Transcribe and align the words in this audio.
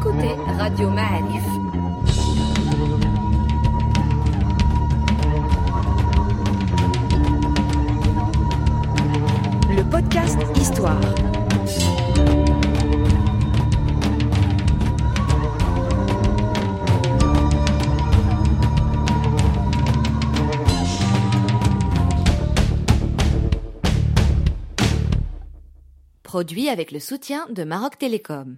écoutez 0.00 0.34
Radio 0.58 0.88
Ma'arif. 0.88 1.44
Le 9.68 9.90
podcast 9.90 10.38
Histoire. 10.56 10.98
Produit 26.22 26.70
avec 26.70 26.90
le 26.90 27.00
soutien 27.00 27.46
de 27.50 27.64
Maroc 27.64 27.98
Télécom. 27.98 28.56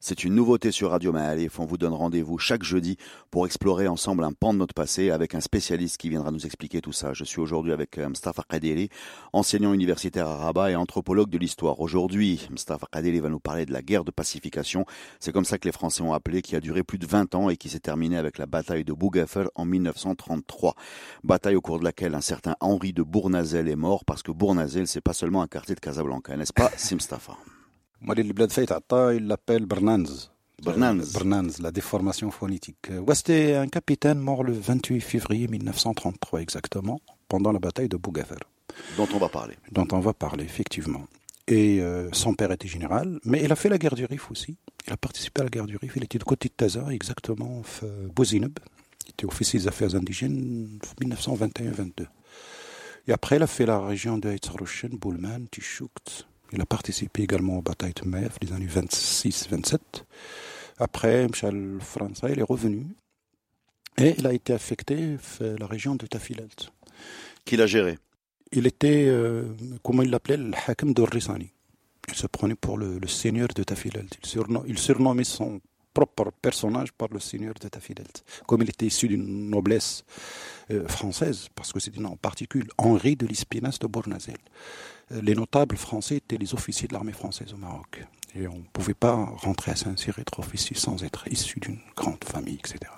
C'est 0.00 0.22
une 0.22 0.36
nouveauté 0.36 0.70
sur 0.70 0.90
Radio 0.90 1.12
Maalif. 1.12 1.58
On 1.58 1.66
vous 1.66 1.76
donne 1.76 1.92
rendez-vous 1.92 2.38
chaque 2.38 2.62
jeudi 2.62 2.96
pour 3.32 3.46
explorer 3.46 3.88
ensemble 3.88 4.22
un 4.22 4.32
pan 4.32 4.52
de 4.54 4.58
notre 4.58 4.72
passé 4.72 5.10
avec 5.10 5.34
un 5.34 5.40
spécialiste 5.40 5.96
qui 5.96 6.08
viendra 6.08 6.30
nous 6.30 6.46
expliquer 6.46 6.80
tout 6.80 6.92
ça. 6.92 7.14
Je 7.14 7.24
suis 7.24 7.40
aujourd'hui 7.40 7.72
avec 7.72 7.98
euh, 7.98 8.08
Mustafa 8.08 8.44
Kadeli, 8.48 8.90
enseignant 9.32 9.72
universitaire 9.72 10.28
à 10.28 10.36
Rabat 10.36 10.70
et 10.70 10.76
anthropologue 10.76 11.30
de 11.30 11.38
l'histoire. 11.38 11.80
Aujourd'hui, 11.80 12.46
Mustafa 12.52 12.86
Kadeli 12.92 13.18
va 13.18 13.28
nous 13.28 13.40
parler 13.40 13.66
de 13.66 13.72
la 13.72 13.82
guerre 13.82 14.04
de 14.04 14.12
pacification. 14.12 14.86
C'est 15.18 15.32
comme 15.32 15.44
ça 15.44 15.58
que 15.58 15.66
les 15.66 15.72
Français 15.72 16.02
ont 16.02 16.12
appelé, 16.12 16.42
qui 16.42 16.54
a 16.54 16.60
duré 16.60 16.84
plus 16.84 16.98
de 16.98 17.06
20 17.06 17.34
ans 17.34 17.50
et 17.50 17.56
qui 17.56 17.68
s'est 17.68 17.80
terminée 17.80 18.18
avec 18.18 18.38
la 18.38 18.46
bataille 18.46 18.84
de 18.84 18.92
Bougafer 18.92 19.46
en 19.56 19.64
1933. 19.64 20.76
Bataille 21.24 21.56
au 21.56 21.60
cours 21.60 21.80
de 21.80 21.84
laquelle 21.84 22.14
un 22.14 22.20
certain 22.20 22.54
Henri 22.60 22.92
de 22.92 23.02
Bournazel 23.02 23.68
est 23.68 23.76
mort 23.76 24.04
parce 24.04 24.22
que 24.22 24.30
Bournazel, 24.30 24.86
c'est 24.86 25.00
pas 25.00 25.12
seulement 25.12 25.42
un 25.42 25.48
quartier 25.48 25.74
de 25.74 25.80
Casablanca, 25.80 26.36
n'est-ce 26.36 26.52
pas, 26.52 26.70
Moi, 26.70 27.57
les 28.16 28.32
Bled 28.32 28.52
Fait 28.52 28.66
il 29.14 29.26
l'appelle 29.26 29.66
Bernanz. 29.66 30.30
Bernanz. 30.62 31.12
Bernanz, 31.12 31.60
la 31.60 31.70
déformation 31.70 32.30
phonétique. 32.30 32.90
Ouais, 33.06 33.14
c'était 33.14 33.54
un 33.54 33.68
capitaine 33.68 34.18
mort 34.18 34.42
le 34.42 34.52
28 34.52 35.00
février 35.00 35.46
1933 35.46 36.40
exactement, 36.40 37.00
pendant 37.28 37.52
la 37.52 37.60
bataille 37.60 37.88
de 37.88 37.96
Bougafer. 37.96 38.36
Dont 38.96 39.08
on 39.14 39.18
va 39.18 39.28
parler. 39.28 39.54
Dont 39.70 39.86
on 39.92 40.00
va 40.00 40.12
parler, 40.12 40.44
effectivement. 40.44 41.04
Et 41.46 41.80
euh, 41.80 42.08
son 42.12 42.34
père 42.34 42.50
était 42.52 42.68
général, 42.68 43.20
mais 43.24 43.42
il 43.42 43.50
a 43.50 43.56
fait 43.56 43.68
la 43.68 43.78
guerre 43.78 43.94
du 43.94 44.04
Rif 44.04 44.30
aussi. 44.30 44.56
Il 44.86 44.92
a 44.92 44.96
participé 44.96 45.40
à 45.40 45.44
la 45.44 45.50
guerre 45.50 45.66
du 45.66 45.76
Rif. 45.76 45.92
Il 45.96 46.04
était 46.04 46.18
de 46.18 46.24
côté 46.24 46.48
de 46.48 46.54
Taza, 46.54 46.86
exactement, 46.90 47.62
Bouzineb. 48.14 48.58
Il 49.06 49.10
était 49.10 49.26
officier 49.26 49.60
des 49.60 49.68
affaires 49.68 49.94
indigènes 49.94 50.78
1921-22. 51.00 52.06
Et 53.06 53.12
après, 53.12 53.36
il 53.36 53.42
a 53.42 53.46
fait 53.46 53.64
la 53.64 53.80
région 53.80 54.18
de 54.18 54.28
Eitzrushen, 54.28 54.90
Boulman, 54.90 55.46
Tichoukt, 55.50 56.27
il 56.52 56.60
a 56.60 56.66
participé 56.66 57.22
également 57.22 57.58
aux 57.58 57.62
batailles 57.62 57.94
de 57.94 58.08
Mev, 58.08 58.30
les 58.42 58.52
années 58.52 58.66
26-27. 58.66 59.78
Après, 60.78 61.26
Michel 61.26 61.78
Français, 61.80 62.28
il 62.32 62.38
est 62.38 62.44
revenu 62.44 62.86
et 63.98 64.14
il 64.16 64.26
a 64.26 64.32
été 64.32 64.52
affecté 64.52 65.16
à 65.40 65.44
la 65.58 65.66
région 65.66 65.96
de 65.96 66.06
Tafilalt. 66.06 66.70
Qu'il 67.44 67.60
a 67.60 67.66
géré? 67.66 67.98
Il 68.52 68.66
était, 68.66 69.06
euh, 69.08 69.44
comment 69.82 70.02
il 70.02 70.10
l'appelait, 70.10 70.36
le 70.36 70.52
Hakim 70.66 70.94
de 70.94 71.02
Rissani. 71.02 71.50
Il 72.08 72.14
se 72.14 72.26
prenait 72.26 72.54
pour 72.54 72.78
le, 72.78 73.06
seigneur 73.06 73.48
de 73.48 73.62
Tafilalt. 73.62 74.16
Il, 74.66 74.78
surnommait 74.78 75.24
son 75.24 75.60
propre 75.92 76.30
personnage 76.40 76.92
par 76.92 77.08
le 77.08 77.20
seigneur 77.20 77.54
de 77.60 77.68
Tafilalt. 77.68 78.24
Comme 78.46 78.62
il 78.62 78.70
était 78.70 78.86
issu 78.86 79.08
d'une 79.08 79.50
noblesse 79.50 80.04
euh, 80.70 80.86
française, 80.88 81.48
parce 81.54 81.72
que 81.72 81.80
c'était 81.80 82.02
en 82.02 82.16
particulier 82.16 82.66
Henri 82.78 83.16
de 83.16 83.26
l'Ispinas 83.26 83.78
de 83.80 83.86
Bournazel. 83.86 84.38
Euh, 85.12 85.20
les 85.22 85.34
notables 85.34 85.76
français 85.76 86.16
étaient 86.16 86.36
les 86.36 86.54
officiers 86.54 86.88
de 86.88 86.92
l'armée 86.92 87.12
française 87.12 87.52
au 87.52 87.56
Maroc. 87.56 88.04
Et 88.34 88.46
on 88.46 88.58
ne 88.58 88.62
pouvait 88.72 88.94
pas 88.94 89.14
rentrer 89.14 89.72
à 89.72 89.76
Saint-Cyr 89.76 90.18
être 90.18 90.38
officier 90.38 90.76
sans 90.76 91.02
être 91.02 91.26
issu 91.28 91.60
d'une 91.60 91.78
grande 91.96 92.22
famille, 92.24 92.56
etc. 92.56 92.92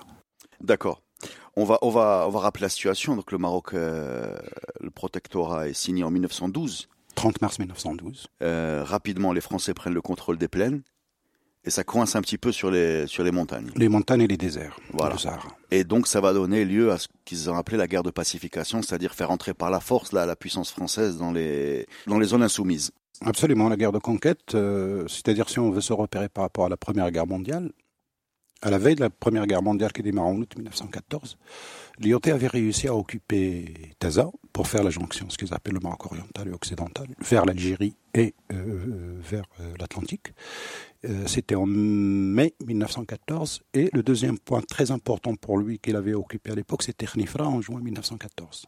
D'accord. 0.59 1.01
On 1.55 1.65
va, 1.65 1.77
on, 1.81 1.89
va, 1.89 2.25
on 2.27 2.31
va 2.31 2.39
rappeler 2.39 2.63
la 2.63 2.69
situation. 2.69 3.15
Donc 3.15 3.31
le 3.31 3.37
Maroc, 3.37 3.73
euh, 3.73 4.37
le 4.79 4.89
protectorat 4.89 5.69
est 5.69 5.73
signé 5.73 6.03
en 6.03 6.11
1912. 6.11 6.89
30 7.15 7.41
mars 7.41 7.59
1912. 7.59 8.27
Euh, 8.41 8.83
rapidement, 8.83 9.33
les 9.33 9.41
Français 9.41 9.73
prennent 9.73 9.93
le 9.93 10.01
contrôle 10.01 10.37
des 10.37 10.47
plaines. 10.47 10.81
Et 11.63 11.69
ça 11.69 11.83
coince 11.83 12.15
un 12.15 12.21
petit 12.21 12.39
peu 12.39 12.51
sur 12.51 12.71
les, 12.71 13.05
sur 13.05 13.23
les 13.23 13.31
montagnes. 13.31 13.69
Les 13.75 13.87
montagnes 13.87 14.21
et 14.21 14.27
les 14.27 14.37
déserts. 14.37 14.79
Voilà. 14.93 15.15
Et 15.69 15.83
donc 15.83 16.07
ça 16.07 16.19
va 16.19 16.33
donner 16.33 16.65
lieu 16.65 16.91
à 16.91 16.97
ce 16.97 17.07
qu'ils 17.23 17.49
ont 17.51 17.55
appelé 17.55 17.77
la 17.77 17.87
guerre 17.87 18.03
de 18.03 18.09
pacification, 18.09 18.81
c'est-à-dire 18.81 19.13
faire 19.13 19.29
entrer 19.29 19.53
par 19.53 19.69
la 19.69 19.79
force 19.79 20.11
la 20.11 20.35
puissance 20.35 20.71
française 20.71 21.17
dans 21.17 21.31
les, 21.31 21.85
dans 22.07 22.17
les 22.17 22.27
zones 22.27 22.43
insoumises. 22.43 22.91
Absolument, 23.23 23.69
la 23.69 23.77
guerre 23.77 23.91
de 23.91 23.99
conquête, 23.99 24.55
euh, 24.55 25.07
c'est-à-dire 25.07 25.47
si 25.47 25.59
on 25.59 25.69
veut 25.69 25.81
se 25.81 25.93
repérer 25.93 26.27
par 26.27 26.43
rapport 26.43 26.65
à 26.65 26.69
la 26.69 26.77
Première 26.77 27.11
Guerre 27.11 27.27
mondiale, 27.27 27.71
à 28.61 28.69
la 28.69 28.77
veille 28.77 28.95
de 28.95 29.01
la 29.01 29.09
Première 29.09 29.47
Guerre 29.47 29.63
mondiale 29.63 29.91
qui 29.91 30.01
démarre 30.01 30.27
en 30.27 30.35
août 30.35 30.53
1914, 30.55 31.37
l'IOT 31.99 32.19
avait 32.27 32.47
réussi 32.47 32.87
à 32.87 32.95
occuper 32.95 33.93
Taza 33.99 34.29
pour 34.53 34.67
faire 34.67 34.83
la 34.83 34.89
jonction, 34.89 35.29
ce 35.29 35.37
qu'ils 35.37 35.53
appellent 35.53 35.73
le 35.73 35.79
Maroc 35.79 36.05
oriental 36.05 36.47
et 36.47 36.51
occidental, 36.51 37.07
vers 37.19 37.45
l'Algérie 37.45 37.95
et 38.13 38.33
euh, 38.51 39.17
vers 39.19 39.45
euh, 39.59 39.73
l'Atlantique. 39.79 40.33
Euh, 41.05 41.25
c'était 41.25 41.55
en 41.55 41.65
mai 41.65 42.53
1914. 42.65 43.61
Et 43.73 43.89
le 43.93 44.03
deuxième 44.03 44.37
point 44.37 44.61
très 44.61 44.91
important 44.91 45.35
pour 45.35 45.57
lui 45.57 45.79
qu'il 45.79 45.95
avait 45.95 46.13
occupé 46.13 46.51
à 46.51 46.55
l'époque, 46.55 46.83
c'était 46.83 47.05
Khnifra 47.05 47.47
en 47.47 47.61
juin 47.61 47.79
1914. 47.79 48.65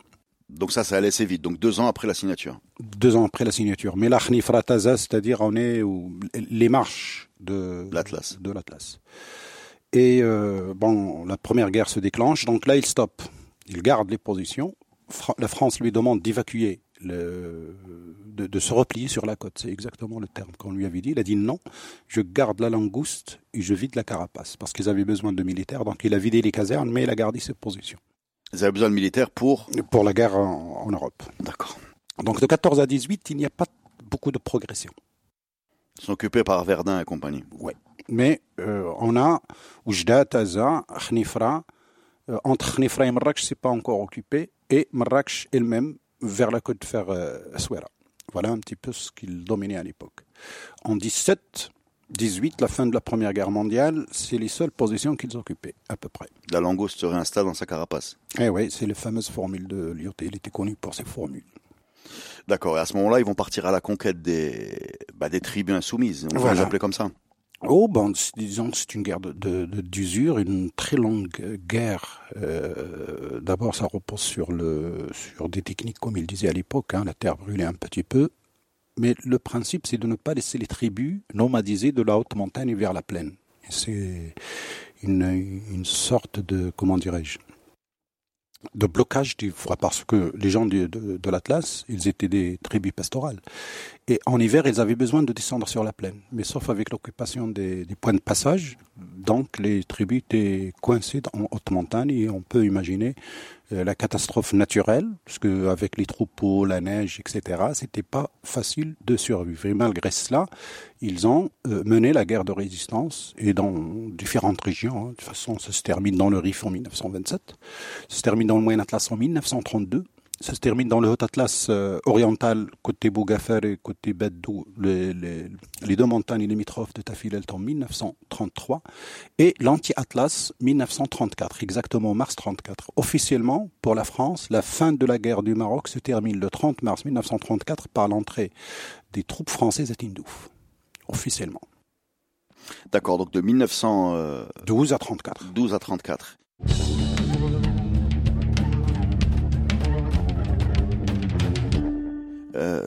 Donc 0.50 0.72
ça, 0.72 0.84
ça 0.84 0.98
allait 0.98 1.08
assez 1.10 1.26
vite. 1.26 1.42
Donc 1.42 1.60
deux 1.60 1.80
ans 1.80 1.88
après 1.88 2.08
la 2.08 2.14
signature. 2.14 2.60
Deux 2.80 3.16
ans 3.16 3.26
après 3.26 3.46
la 3.46 3.52
signature. 3.52 3.98
Mais 3.98 4.10
la 4.10 4.20
Khnifra 4.20 4.64
Taza, 4.64 4.98
c'est-à-dire 4.98 5.42
on 5.42 5.56
est 5.56 5.82
où? 5.82 6.12
Les 6.34 6.70
marches 6.70 7.30
de 7.40 7.88
l'Atlas. 7.92 8.38
De 8.40 8.52
l'Atlas. 8.52 9.00
Et 9.94 10.22
euh, 10.22 10.74
bon, 10.76 11.26
la 11.26 11.38
première 11.38 11.70
guerre 11.72 11.88
se 11.88 12.00
déclenche. 12.00 12.46
Donc 12.46 12.66
là, 12.66 12.76
il 12.76 12.86
stoppe. 12.86 13.22
Il 13.68 13.82
garde 13.82 14.10
les 14.10 14.18
positions. 14.18 14.76
la 15.38 15.48
France 15.48 15.80
lui 15.80 15.92
demande 15.92 16.22
d'évacuer 16.22 16.82
de, 17.02 18.60
se 18.60 18.74
replier 18.74 19.08
sur 19.08 19.26
la 19.26 19.36
côte. 19.36 19.60
C'est 19.60 19.70
exactement 19.70 20.20
le 20.20 20.28
terme 20.28 20.52
qu'on 20.58 20.72
lui 20.72 20.86
avait 20.86 21.02
dit. 21.02 21.12
Il 21.12 21.20
a 21.20 21.24
dit 21.24 21.36
non, 21.36 21.60
je 22.08 22.22
garde 22.22 22.60
la 22.60 22.70
langouste 22.70 23.40
et 23.54 23.62
je 23.62 23.74
vide 23.74 23.96
la 23.96 24.04
carapace. 24.04 24.58
Parce 24.58 24.74
qu'ils 24.74 24.90
avaient 24.90 25.06
besoin 25.06 25.34
de 25.34 25.44
militaires. 25.44 25.86
Donc 25.86 26.04
il 26.04 26.14
a 26.14 26.18
vidé 26.18 26.42
les 26.42 26.52
casernes, 26.52 26.90
mais 26.92 27.04
il 27.04 27.10
a 27.10 27.16
gardé 27.16 27.40
ses 27.40 27.54
positions. 27.54 28.00
Ils 28.54 28.64
avaient 28.64 28.72
besoin 28.72 28.90
de 28.90 28.96
militaires 28.96 29.30
pour? 29.30 29.70
Pour 29.92 30.04
la 30.04 30.14
guerre 30.14 30.36
en, 30.36 30.90
Europe. 30.92 31.24
D'accord. 31.40 31.78
Donc 32.24 32.40
de 32.40 32.46
14 32.46 32.80
à 32.80 32.86
18, 32.86 33.30
il 33.32 33.38
n'y 33.38 33.46
a 33.46 33.50
pas 33.50 33.66
beaucoup 34.10 34.32
de 34.32 34.38
progression. 34.38 34.92
Ils 36.00 36.06
sont 36.06 36.14
occupés 36.14 36.44
par 36.44 36.64
Verdun 36.64 37.00
et 37.00 37.06
compagnie? 37.06 37.44
Oui. 37.60 37.74
Mais 38.10 38.42
on 38.58 39.16
a 39.16 39.42
Oujda, 39.86 40.26
Taza, 40.26 40.86
Khnifra. 41.08 41.64
Euh, 42.30 42.38
entre 42.44 42.76
Khnifra 42.76 43.06
et 43.06 43.12
Marrakech, 43.12 43.44
c'est 43.44 43.60
pas 43.60 43.70
encore 43.70 44.00
occupé. 44.00 44.52
Et 44.70 44.88
Marrakech 44.92 45.48
elle-même 45.52 45.98
vers 46.22 46.52
la 46.52 46.62
côte 46.62 46.80
de 46.82 46.86
fer 46.86 47.10
euh, 47.10 47.40
Voilà 48.32 48.50
un 48.50 48.60
petit 48.60 48.76
peu 48.76 48.92
ce 48.92 49.12
qu'il 49.12 49.44
dominait 49.44 49.76
à 49.76 49.84
l'époque. 49.84 50.22
En 50.86 50.96
17, 50.96 51.70
18, 52.12 52.62
la 52.62 52.68
fin 52.68 52.86
de 52.86 52.94
la 52.94 53.02
Première 53.02 53.34
Guerre 53.34 53.52
mondiale, 53.52 54.06
c'est 54.12 54.38
les 54.38 54.48
seules 54.48 54.72
positions 54.72 55.16
qu'ils 55.16 55.36
occupaient, 55.36 55.76
à 55.90 55.98
peu 55.98 56.10
près. 56.10 56.28
La 56.52 56.62
langouste 56.62 57.00
se 57.00 57.06
réinstalle 57.06 57.46
dans 57.46 57.54
sa 57.54 57.66
carapace. 57.66 58.18
Eh 58.40 58.50
oui, 58.50 58.72
c'est 58.72 58.86
les 58.86 58.94
fameuses 58.94 59.30
formules 59.30 59.68
de 59.68 59.92
Lyoté. 59.92 60.28
Il 60.28 60.36
était 60.36 60.52
connu 60.52 60.76
pour 60.76 60.96
ses 60.96 61.04
formules. 61.04 61.44
D'accord. 62.48 62.78
Et 62.78 62.82
à 62.82 62.86
ce 62.86 62.96
moment-là, 62.98 63.20
ils 63.20 63.26
vont 63.26 63.36
partir 63.36 63.66
à 63.66 63.72
la 63.72 63.82
conquête 63.82 64.22
des, 64.22 64.78
bah, 65.14 65.30
des 65.30 65.40
tribus 65.40 65.76
insoumises. 65.76 66.28
On 66.34 66.40
va 66.40 66.54
les 66.54 66.62
appeler 66.62 66.80
comme 66.80 66.94
ça. 66.94 67.10
Oh, 67.66 67.88
ben, 67.88 68.12
disons 68.36 68.72
que 68.72 68.78
c'est 68.78 68.94
une 68.94 69.04
guerre 69.04 69.22
d'usure, 69.22 70.36
de, 70.36 70.42
une 70.42 70.72
très 70.72 70.98
longue 70.98 71.60
guerre. 71.66 72.22
Euh, 72.36 73.40
d'abord, 73.40 73.74
ça 73.74 73.86
repose 73.86 74.20
sur, 74.20 74.52
le, 74.52 75.08
sur 75.14 75.48
des 75.48 75.62
techniques, 75.62 76.00
comme 76.00 76.18
il 76.18 76.28
disait 76.28 76.50
à 76.50 76.54
l'époque, 76.54 76.94
hein, 76.94 77.04
la 77.06 77.14
terre 77.14 77.38
brûlait 77.38 77.64
un 77.64 77.74
petit 77.74 78.04
peu. 78.04 78.30
Mais 79.00 79.16
le 79.24 79.40
principe, 79.40 79.88
c'est 79.88 79.98
de 79.98 80.08
ne 80.08 80.16
pas 80.16 80.34
laisser 80.34 80.58
les 80.58 80.68
tribus 80.68 81.22
nomadiser 81.34 81.94
de 81.94 82.02
la 82.02 82.18
haute 82.18 82.36
montagne 82.36 82.76
vers 82.76 82.92
la 82.92 83.02
plaine. 83.02 83.36
C'est 83.70 84.36
une, 85.02 85.24
une 85.72 85.86
sorte 85.86 86.42
de, 86.42 86.72
comment 86.76 86.98
dirais-je, 86.98 87.40
de 88.76 88.88
blocage 88.88 89.38
du 89.38 89.52
froid 89.52 89.76
parce 89.76 90.04
que 90.04 90.34
les 90.36 90.50
gens 90.50 90.66
de, 90.66 90.88
de, 90.88 91.30
l'Atlas, 91.30 91.86
ils 91.90 92.08
étaient 92.08 92.28
des 92.28 92.58
tribus 92.64 92.92
pastorales. 92.92 93.40
Et 94.08 94.20
en 94.26 94.40
hiver, 94.40 94.68
ils 94.68 94.82
avaient 94.82 94.96
besoin 94.96 95.24
de 95.24 95.32
descendre 95.32 95.68
sur 95.68 95.84
la 95.84 95.94
plaine. 95.94 96.20
Mais 96.32 96.44
sauf 96.44 96.70
avec 96.70 96.90
l'occupation 96.90 97.48
des, 97.48 97.86
des, 97.86 97.96
points 97.96 98.14
de 98.14 98.20
passage, 98.20 98.78
donc 98.98 99.60
les 99.60 99.84
tribus 99.86 100.20
étaient 100.20 100.74
coincées 100.82 101.22
en 101.32 101.48
haute 101.52 101.72
montagne 101.72 102.12
et 102.12 102.30
on 102.30 102.42
peut 102.42 102.66
imaginer 102.66 103.16
euh, 103.72 103.84
la 103.84 103.96
catastrophe 103.96 104.54
naturelle, 104.54 105.08
parce 105.26 105.40
que 105.40 105.68
avec 105.68 105.98
les 105.98 106.06
troupeaux, 106.06 106.66
la 106.66 106.82
neige, 106.82 107.20
etc., 107.20 107.64
c'était 107.74 108.04
pas 108.04 108.30
facile 108.44 108.96
de 109.06 109.16
survivre. 109.16 109.66
Et 109.66 109.74
malgré 109.74 110.12
cela, 110.12 110.48
ils 111.02 111.26
ont 111.28 111.50
euh, 111.68 111.82
mené 111.86 112.12
la 112.14 112.26
guerre 112.26 112.44
de 112.44 112.52
résistance 112.52 113.34
et 113.38 113.54
dans 113.54 113.74
différentes 114.10 114.62
régions. 114.62 115.06
Hein. 115.06 115.10
De 115.12 115.16
toute 115.16 115.22
façon, 115.22 115.60
ça 115.60 115.72
se 115.72 115.82
termine 115.82 116.18
dans 116.18 116.30
le 116.30 116.40
Rif 116.40 116.66
en 116.66 116.72
1927, 116.72 117.42
ça 118.10 118.18
se 118.18 118.22
termine 118.22 118.48
dans 118.48 118.58
le 118.58 118.64
Moyen 118.64 118.80
Atlas 118.80 119.12
en 119.12 119.18
1932. 119.18 120.04
Ça 120.44 120.54
se 120.54 120.60
termine 120.60 120.90
dans 120.90 121.00
le 121.00 121.08
Haut 121.08 121.24
Atlas 121.24 121.68
euh, 121.70 122.00
oriental, 122.06 122.68
côté 122.82 123.10
Bougafer 123.10 123.60
et 123.64 123.78
côté 123.78 124.12
Beddou, 124.12 124.66
les, 124.78 125.14
les, 125.14 125.96
deux 125.96 126.06
montagnes 126.06 126.46
limitrophes 126.46 126.94
de 126.94 127.02
Tafilelt 127.02 127.50
en 127.54 127.60
1933, 127.60 128.82
et 129.40 129.54
l'anti-Atlas 129.62 130.52
1934, 130.60 131.64
exactement 131.64 132.14
mars 132.14 132.36
34. 132.36 132.92
Officiellement, 132.98 133.70
pour 133.82 133.96
la 133.96 134.04
France, 134.04 134.50
la 134.50 134.62
fin 134.62 134.92
de 134.92 135.06
la 135.06 135.18
guerre 135.18 135.44
du 135.44 135.56
Maroc 135.56 135.88
se 135.88 136.00
termine 136.00 136.38
le 136.38 136.50
30 136.50 136.82
mars 136.82 137.06
1934 137.06 137.88
par 137.88 138.10
l'entrée 138.10 138.52
des 139.14 139.24
troupes 139.24 139.50
françaises 139.50 139.92
à 139.92 139.96
Tindouf, 139.96 140.50
officiellement. 141.08 141.62
D'accord, 142.92 143.18
donc 143.18 143.32
de 143.32 143.40
1912 143.40 144.92
à 144.92 144.98
34. 144.98 145.54
12 145.54 145.74
à 145.74 145.80
34. 145.80 146.38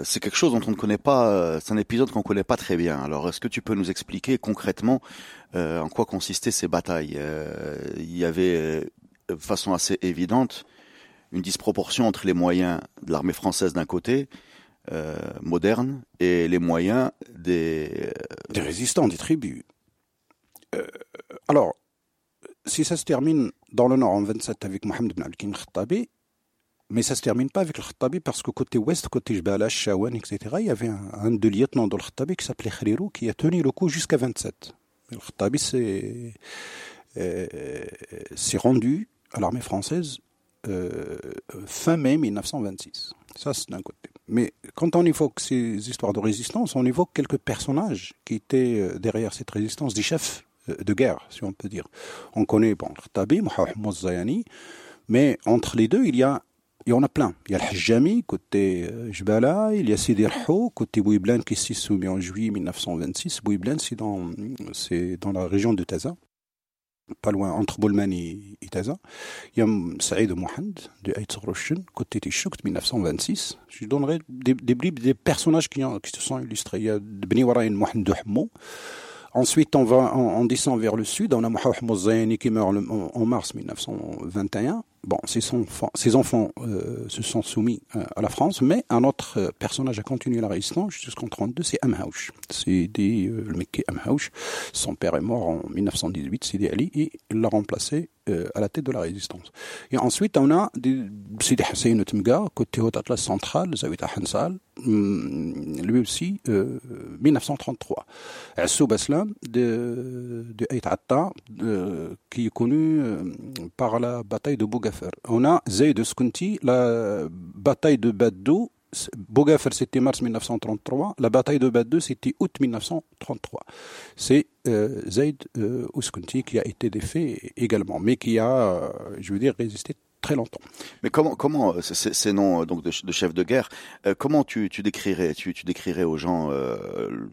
C'est 0.06 0.20
quelque 0.20 0.36
chose 0.36 0.52
dont 0.52 0.60
on 0.66 0.70
ne 0.70 0.76
connaît 0.76 0.98
pas, 0.98 1.28
euh, 1.28 1.60
c'est 1.62 1.72
un 1.72 1.76
épisode 1.76 2.10
qu'on 2.10 2.20
ne 2.20 2.24
connaît 2.24 2.44
pas 2.44 2.56
très 2.56 2.76
bien. 2.76 2.98
Alors, 2.98 3.28
est-ce 3.28 3.40
que 3.40 3.48
tu 3.48 3.60
peux 3.60 3.74
nous 3.74 3.90
expliquer 3.90 4.38
concrètement 4.38 5.00
euh, 5.54 5.80
en 5.80 5.88
quoi 5.88 6.04
consistaient 6.04 6.50
ces 6.50 6.68
batailles? 6.68 7.18
Il 7.96 8.16
y 8.16 8.24
avait, 8.24 8.88
de 9.28 9.36
façon 9.36 9.74
assez 9.74 9.98
évidente, 10.02 10.64
une 11.32 11.42
disproportion 11.42 12.06
entre 12.06 12.26
les 12.26 12.34
moyens 12.34 12.80
de 13.02 13.12
l'armée 13.12 13.32
française 13.32 13.72
d'un 13.72 13.84
côté, 13.84 14.28
moderne, 15.42 16.02
et 16.20 16.46
les 16.46 16.60
moyens 16.60 17.10
des... 17.34 18.12
Des 18.50 18.60
résistants, 18.60 19.08
des 19.08 19.16
tribus. 19.16 19.64
alors, 21.48 21.74
si 22.66 22.84
ça 22.84 22.96
se 22.96 23.04
termine 23.04 23.50
dans 23.72 23.88
le 23.88 23.96
nord 23.96 24.12
en 24.12 24.22
27 24.22 24.64
avec 24.64 24.84
Mohamed 24.84 25.12
ibn 25.12 25.22
al-Khattabi, 25.22 26.08
mais 26.90 27.02
ça 27.02 27.14
se 27.14 27.22
termine 27.22 27.50
pas 27.50 27.60
avec 27.60 27.78
le 27.78 27.82
Khattabi 27.82 28.20
parce 28.20 28.42
que 28.42 28.50
côté 28.50 28.78
ouest, 28.78 29.08
côté 29.08 29.34
Jbala, 29.34 29.68
Shawan, 29.68 30.14
etc., 30.14 30.38
il 30.60 30.66
y 30.66 30.70
avait 30.70 30.88
un, 30.88 31.30
de 31.30 31.48
lieutenant 31.48 31.88
de 31.88 31.96
Khattabi 31.96 32.36
qui 32.36 32.44
s'appelait 32.44 32.70
Khrirou 32.70 33.10
qui 33.10 33.28
a 33.28 33.34
tenu 33.34 33.62
le 33.62 33.70
coup 33.70 33.88
jusqu'à 33.88 34.16
27. 34.16 34.72
Le 35.10 35.18
Khattabi 35.18 35.58
s'est 35.58 36.34
rendu 38.58 39.08
à 39.32 39.40
l'armée 39.40 39.60
française 39.60 40.18
euh, 40.68 41.16
fin 41.66 41.96
mai 41.96 42.16
1926. 42.16 43.12
Ça, 43.36 43.54
c'est 43.54 43.70
d'un 43.70 43.82
côté. 43.82 44.10
Mais 44.28 44.52
quand 44.74 44.96
on 44.96 45.04
évoque 45.04 45.38
ces 45.40 45.88
histoires 45.88 46.12
de 46.12 46.20
résistance, 46.20 46.74
on 46.74 46.84
évoque 46.84 47.10
quelques 47.14 47.38
personnages 47.38 48.14
qui 48.24 48.34
étaient 48.34 48.80
euh, 48.80 48.98
derrière 48.98 49.32
cette 49.32 49.50
résistance, 49.50 49.94
des 49.94 50.02
chefs 50.02 50.44
euh, 50.68 50.76
de 50.82 50.94
guerre, 50.94 51.18
si 51.30 51.44
on 51.44 51.52
peut 51.52 51.68
dire. 51.68 51.86
On 52.34 52.44
connaît 52.44 52.74
bon, 52.74 52.88
Khattabi, 52.88 53.42
Mohamed 53.42 53.92
Zayani, 53.92 54.44
mais 55.08 55.38
entre 55.46 55.76
les 55.76 55.86
deux, 55.86 56.04
il 56.04 56.16
y 56.16 56.22
a 56.22 56.42
il 56.86 56.90
y 56.90 56.92
en 56.92 57.02
a 57.02 57.08
plein. 57.08 57.34
Il 57.48 57.52
y 57.52 57.54
a 57.56 57.58
le 57.58 57.64
Hajjami, 57.64 58.22
côté 58.22 58.84
euh, 58.84 59.12
Jbala, 59.12 59.70
il 59.74 59.90
y 59.90 59.92
a 59.92 59.96
Sidi 59.96 60.24
Rho, 60.26 60.70
côté 60.70 61.00
Bouiblan, 61.00 61.40
qui 61.40 61.56
s'est 61.56 61.74
soumis 61.74 62.06
en 62.06 62.20
juillet 62.20 62.50
1926. 62.50 63.40
Bouiblan, 63.42 63.78
c'est 63.78 63.96
dans, 63.96 64.30
c'est 64.72 65.16
dans 65.16 65.32
la 65.32 65.48
région 65.48 65.74
de 65.74 65.82
Taza, 65.82 66.16
pas 67.22 67.32
loin, 67.32 67.50
entre 67.50 67.80
Boulman 67.80 68.12
et, 68.12 68.56
Taza. 68.70 68.98
Il 69.54 69.60
y 69.60 69.62
a 69.62 69.66
Saïd 69.98 70.30
Mohand, 70.30 70.74
de 71.02 71.12
Roshen, 71.44 71.84
côté 71.92 72.20
Tishouk, 72.20 72.62
1926. 72.62 73.58
Je 73.68 73.86
donnerai 73.86 74.20
des, 74.28 74.54
des, 74.54 74.74
des 74.74 75.14
personnages 75.14 75.68
qui, 75.68 75.82
qui 76.02 76.10
se 76.12 76.20
sont 76.20 76.38
illustrés. 76.38 76.78
Il 76.78 76.84
y 76.84 76.90
a 76.90 77.00
Bni 77.00 77.42
Waraïn 77.42 77.74
Mohand 77.74 78.02
de 78.02 78.12
Hmo. 78.24 78.48
Ensuite, 79.34 79.76
on 79.76 79.84
va, 79.84 80.16
on, 80.16 80.46
descend 80.46 80.80
vers 80.80 80.96
le 80.96 81.04
sud. 81.04 81.34
On 81.34 81.44
a 81.44 81.50
Mohamed 81.50 81.94
Zayani 81.94 82.38
qui 82.38 82.48
meurt 82.48 82.74
en 82.88 83.26
mars 83.26 83.54
1921. 83.54 84.82
Bon, 85.06 85.18
ses 85.24 86.16
enfants, 86.16 86.50
euh, 86.58 87.08
se 87.08 87.22
sont 87.22 87.42
soumis 87.42 87.80
euh, 87.94 88.02
à 88.16 88.22
la 88.22 88.28
France, 88.28 88.60
mais 88.60 88.84
un 88.90 89.04
autre 89.04 89.38
euh, 89.38 89.50
personnage 89.56 90.00
a 90.00 90.02
continué 90.02 90.40
la 90.40 90.48
résistance 90.48 90.94
jusqu'en 90.94 91.28
32, 91.28 91.62
c'est 91.62 91.78
Amhaush. 91.80 92.32
C'est 92.50 92.90
le 92.96 93.52
mec 93.54 93.84
Amhaush. 93.86 94.32
Son 94.72 94.96
père 94.96 95.14
est 95.14 95.20
mort 95.20 95.48
en 95.48 95.60
1918, 95.70 96.42
Sidi 96.42 96.68
Ali, 96.68 96.90
et 96.94 97.12
il 97.30 97.40
l'a 97.40 97.48
remplacé 97.48 98.10
à 98.54 98.60
la 98.60 98.68
tête 98.68 98.84
de 98.84 98.92
la 98.92 99.00
résistance. 99.00 99.52
Et 99.90 99.98
ensuite, 99.98 100.36
on 100.36 100.50
a 100.50 100.70
Sidi 101.40 101.62
Hussein 101.72 102.02
Tmga, 102.02 102.44
côté 102.54 102.80
Haute 102.80 102.96
Atlas 102.96 103.20
central, 103.20 103.76
Zawita 103.76 104.08
Hansal, 104.16 104.58
hum, 104.84 105.76
lui 105.82 106.00
aussi, 106.00 106.40
1933. 106.46 108.06
Assou 108.56 108.86
Baslam 108.86 109.34
de, 109.48 110.46
de 110.54 110.66
Atta, 110.84 111.30
qui 112.30 112.46
est 112.46 112.50
connu 112.50 113.00
par 113.76 114.00
la 114.00 114.22
bataille 114.22 114.56
de 114.56 114.64
Bougafa 114.64 115.06
on 115.28 115.44
a 115.44 115.62
Zayd 115.68 116.02
Skunti, 116.04 116.58
la 116.62 117.26
bataille 117.30 117.98
de 117.98 118.10
Badou. 118.10 118.70
Bougafer, 119.16 119.70
c'était 119.72 120.00
mars 120.00 120.22
1933. 120.22 121.14
La 121.18 121.30
bataille 121.30 121.58
de 121.58 121.68
Badou, 121.68 122.00
c'était 122.00 122.34
août 122.38 122.52
1933. 122.60 123.62
C'est 124.16 124.46
euh, 124.66 125.02
Zayd 125.08 125.36
euh, 125.58 125.86
qui 126.46 126.58
a 126.58 126.66
été 126.66 126.90
défait 126.90 127.52
également, 127.56 127.98
mais 127.98 128.16
qui 128.16 128.38
a, 128.38 128.48
euh, 128.48 128.88
je 129.18 129.32
veux 129.32 129.38
dire, 129.38 129.54
résisté 129.58 129.94
très 130.22 130.34
longtemps. 130.34 130.60
Mais 131.02 131.10
comment, 131.10 131.36
comment 131.36 131.74
euh, 131.74 131.82
ces 131.82 132.32
noms 132.32 132.64
donc 132.64 132.82
de, 132.82 132.90
chefs 132.90 133.34
de 133.34 133.42
guerre, 133.42 133.68
comment 134.18 134.44
tu, 134.44 134.68
tu 134.70 134.82
décrirais, 134.82 135.34
tu, 135.34 135.52
tu 135.52 135.64
décrirais 135.64 136.04
aux 136.04 136.16
gens 136.16 136.50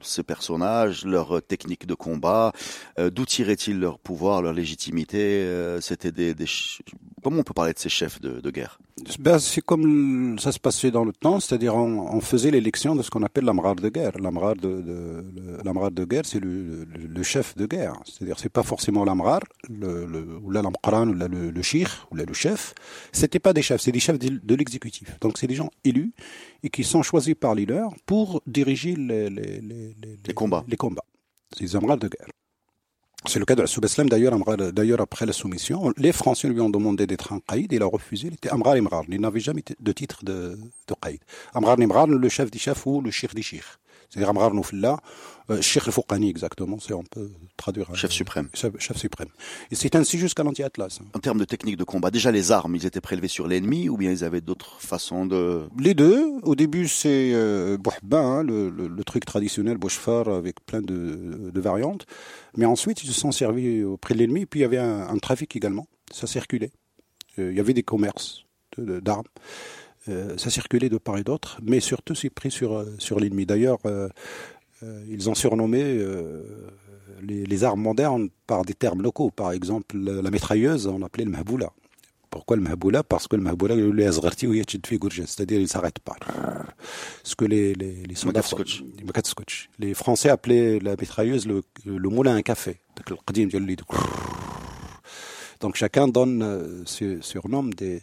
ces 0.01 0.23
personnages, 0.23 1.05
leur 1.05 1.41
technique 1.41 1.87
de 1.87 1.93
combat, 1.93 2.51
d'où 2.97 3.25
tiraient-ils 3.25 3.79
leur 3.79 3.99
pouvoir, 3.99 4.41
leur 4.41 4.53
légitimité 4.53 5.47
C'était 5.81 6.11
des, 6.11 6.35
comment 7.23 7.39
on 7.39 7.43
peut 7.43 7.53
parler 7.53 7.73
de 7.73 7.79
ces 7.79 7.89
chefs 7.89 8.21
de 8.21 8.51
guerre? 8.51 8.79
Ben, 9.19 9.39
c'est 9.39 9.61
comme 9.61 10.37
ça 10.37 10.51
se 10.51 10.59
passait 10.59 10.91
dans 10.91 11.03
le 11.03 11.13
temps, 11.13 11.39
c'est-à-dire 11.39 11.75
on, 11.75 12.15
on, 12.15 12.21
faisait 12.21 12.51
l'élection 12.51 12.95
de 12.95 13.01
ce 13.01 13.09
qu'on 13.09 13.23
appelle 13.23 13.43
l'amrar 13.43 13.75
de 13.75 13.89
guerre. 13.89 14.11
L'amrar 14.19 14.55
de, 14.55 14.81
de, 14.81 15.89
de 15.89 16.05
guerre, 16.05 16.25
c'est 16.25 16.39
le, 16.39 16.85
le, 16.85 17.23
chef 17.23 17.55
de 17.55 17.65
guerre. 17.65 17.95
C'est-à-dire 18.05 18.37
c'est 18.37 18.49
pas 18.51 18.61
forcément 18.61 19.03
l'amrar, 19.03 19.39
le, 19.67 20.05
le, 20.05 20.37
ou 20.37 20.51
là 20.51 20.61
l'amqran, 20.61 21.07
ou 21.07 21.13
là 21.13 21.27
le, 21.27 21.49
le 21.49 21.61
ou 22.11 22.15
là 22.15 22.23
le 22.25 22.33
chef. 22.33 22.75
C'était 23.11 23.39
pas 23.39 23.53
des 23.53 23.63
chefs, 23.63 23.81
c'est 23.81 23.91
des 23.91 23.99
chefs 23.99 24.19
de, 24.19 24.55
l'exécutif. 24.55 25.19
Donc 25.21 25.39
c'est 25.39 25.47
des 25.47 25.55
gens 25.55 25.71
élus 25.83 26.13
et 26.61 26.69
qui 26.69 26.83
sont 26.83 27.01
choisis 27.01 27.33
par 27.33 27.55
les 27.55 27.65
leurs 27.65 27.93
pour 28.05 28.41
diriger 28.45 28.95
les, 28.95 29.29
les, 29.29 29.59
les, 29.59 29.95
les 30.25 30.33
combats. 30.33 30.63
Les 30.67 30.77
combats. 30.77 31.05
C'est 31.51 31.63
les 31.63 31.75
amrals 31.75 31.99
de 31.99 32.09
guerre. 32.09 32.27
C'est 33.25 33.39
le 33.39 33.45
cas 33.45 33.55
de 33.55 33.61
la 33.61 33.67
Soubeslam, 33.67 34.09
d'ailleurs, 34.09 34.37
d'ailleurs, 34.73 35.01
après 35.01 35.25
la 35.25 35.33
soumission, 35.33 35.93
les 35.97 36.11
Français 36.11 36.49
lui 36.49 36.59
ont 36.59 36.69
demandé 36.69 37.07
d'être 37.07 37.31
un 37.31 37.39
qaïd, 37.39 37.71
il 37.71 37.81
a 37.81 37.85
refusé, 37.85 38.27
il 38.27 38.33
était 38.33 38.49
Amrar 38.49 38.75
Imrar, 38.75 39.03
il 39.07 39.21
n'avait 39.21 39.39
jamais 39.39 39.63
de 39.79 39.91
titre 39.93 40.25
de, 40.25 40.57
de 40.87 40.93
qaïd. 41.01 41.19
Amrar 41.53 41.79
Imrar, 41.79 42.07
le 42.07 42.29
chef 42.29 42.51
des 42.51 42.59
chefs 42.59 42.85
ou 42.85 43.01
le 43.01 43.11
chef 43.11 43.33
des 43.33 43.41
chefs. 43.41 43.79
C'est-à-dire 44.13 44.29
Amrar 44.29 44.53
Noufillah, 44.53 44.97
euh, 45.49 45.59
Cheikh 45.59 45.85
al 45.87 46.23
exactement, 46.23 46.77
c'est 46.79 46.93
on 46.93 47.03
peut 47.03 47.31
traduire. 47.57 47.93
Chef 47.95 48.11
suprême. 48.11 48.47
Chef, 48.53 48.95
suprême. 48.95 49.29
Et 49.71 49.75
c'est 49.75 49.95
ainsi 49.95 50.19
jusqu'à 50.19 50.43
l'anti-Atlas. 50.43 50.99
En 51.15 51.19
termes 51.19 51.39
de 51.39 51.45
technique 51.45 51.77
de 51.77 51.83
combat, 51.83 52.11
déjà 52.11 52.31
les 52.31 52.51
armes, 52.51 52.75
ils 52.75 52.85
étaient 52.85 53.01
prélevés 53.01 53.27
sur 53.27 53.47
l'ennemi 53.47 53.89
ou 53.89 53.97
bien 53.97 54.11
ils 54.11 54.23
avaient 54.23 54.39
d'autres 54.39 54.79
façons 54.79 55.25
de... 55.25 55.63
Les 55.79 55.95
deux. 55.95 56.33
Au 56.43 56.53
début, 56.53 56.87
c'est 56.87 57.31
euh, 57.33 57.77
hein, 58.11 58.43
le, 58.43 58.69
le, 58.69 58.87
le, 58.87 59.03
truc 59.03 59.25
traditionnel, 59.25 59.77
Bouchfar, 59.77 60.27
avec 60.27 60.63
plein 60.63 60.81
de, 60.81 61.49
de, 61.51 61.59
variantes. 61.59 62.05
Mais 62.55 62.65
ensuite, 62.65 63.03
ils 63.03 63.07
se 63.07 63.19
sont 63.19 63.31
servis 63.31 63.83
auprès 63.83 64.13
de 64.13 64.19
l'ennemi. 64.19 64.45
Puis 64.45 64.59
il 64.59 64.63
y 64.63 64.65
avait 64.65 64.77
un, 64.77 65.07
un 65.07 65.17
trafic 65.17 65.55
également. 65.55 65.87
Ça 66.11 66.27
circulait. 66.27 66.71
Euh, 67.39 67.51
il 67.51 67.57
y 67.57 67.59
avait 67.59 67.73
des 67.73 67.83
commerces 67.83 68.45
d'armes. 68.77 69.25
Euh, 70.09 70.37
ça 70.37 70.49
circulait 70.49 70.89
de 70.89 70.97
part 70.97 71.17
et 71.17 71.23
d'autre, 71.23 71.59
mais 71.63 71.79
surtout 71.79 72.13
c'est 72.13 72.29
pris 72.29 72.51
sur, 72.51 72.73
euh, 72.73 72.93
sur 72.97 73.19
l'ennemi. 73.19 73.45
D'ailleurs, 73.45 73.79
euh, 73.85 74.09
ils 75.09 75.29
ont 75.29 75.35
surnommé 75.35 75.81
les, 77.21 77.45
les, 77.45 77.63
armes 77.63 77.81
modernes 77.81 78.27
par 78.47 78.65
des 78.65 78.73
termes 78.73 79.01
locaux. 79.01 79.31
Par 79.31 79.53
exemple, 79.53 79.97
la 79.97 80.29
mitrailleuse, 80.29 80.87
on 80.87 80.99
l'appelait 80.99 81.23
le 81.23 81.31
mahboula. 81.31 81.71
Pourquoi 82.29 82.57
le 82.57 82.63
mahboula 82.63 83.01
Parce 83.01 83.29
que 83.29 83.37
le 83.37 83.43
mahboula, 83.43 83.75
c'est-à-dire 83.75 85.59
il 85.59 85.61
ne 85.61 85.67
s'arrête 85.67 85.99
pas. 85.99 86.15
Ce 87.23 87.33
que 87.33 87.45
les, 87.45 87.73
les, 87.75 88.03
les 88.03 88.15
soldats... 88.15 88.41
Les 89.79 89.93
Français 89.93 90.27
appelaient 90.27 90.79
la 90.79 90.97
mitrailleuse 90.99 91.47
le, 91.47 91.61
le 91.85 92.09
moulin 92.09 92.35
à 92.35 92.43
café. 92.43 92.81
Donc 95.61 95.75
chacun 95.77 96.09
donne, 96.09 96.83
surnomme 96.85 97.73
des, 97.73 97.95
euh, 97.95 97.99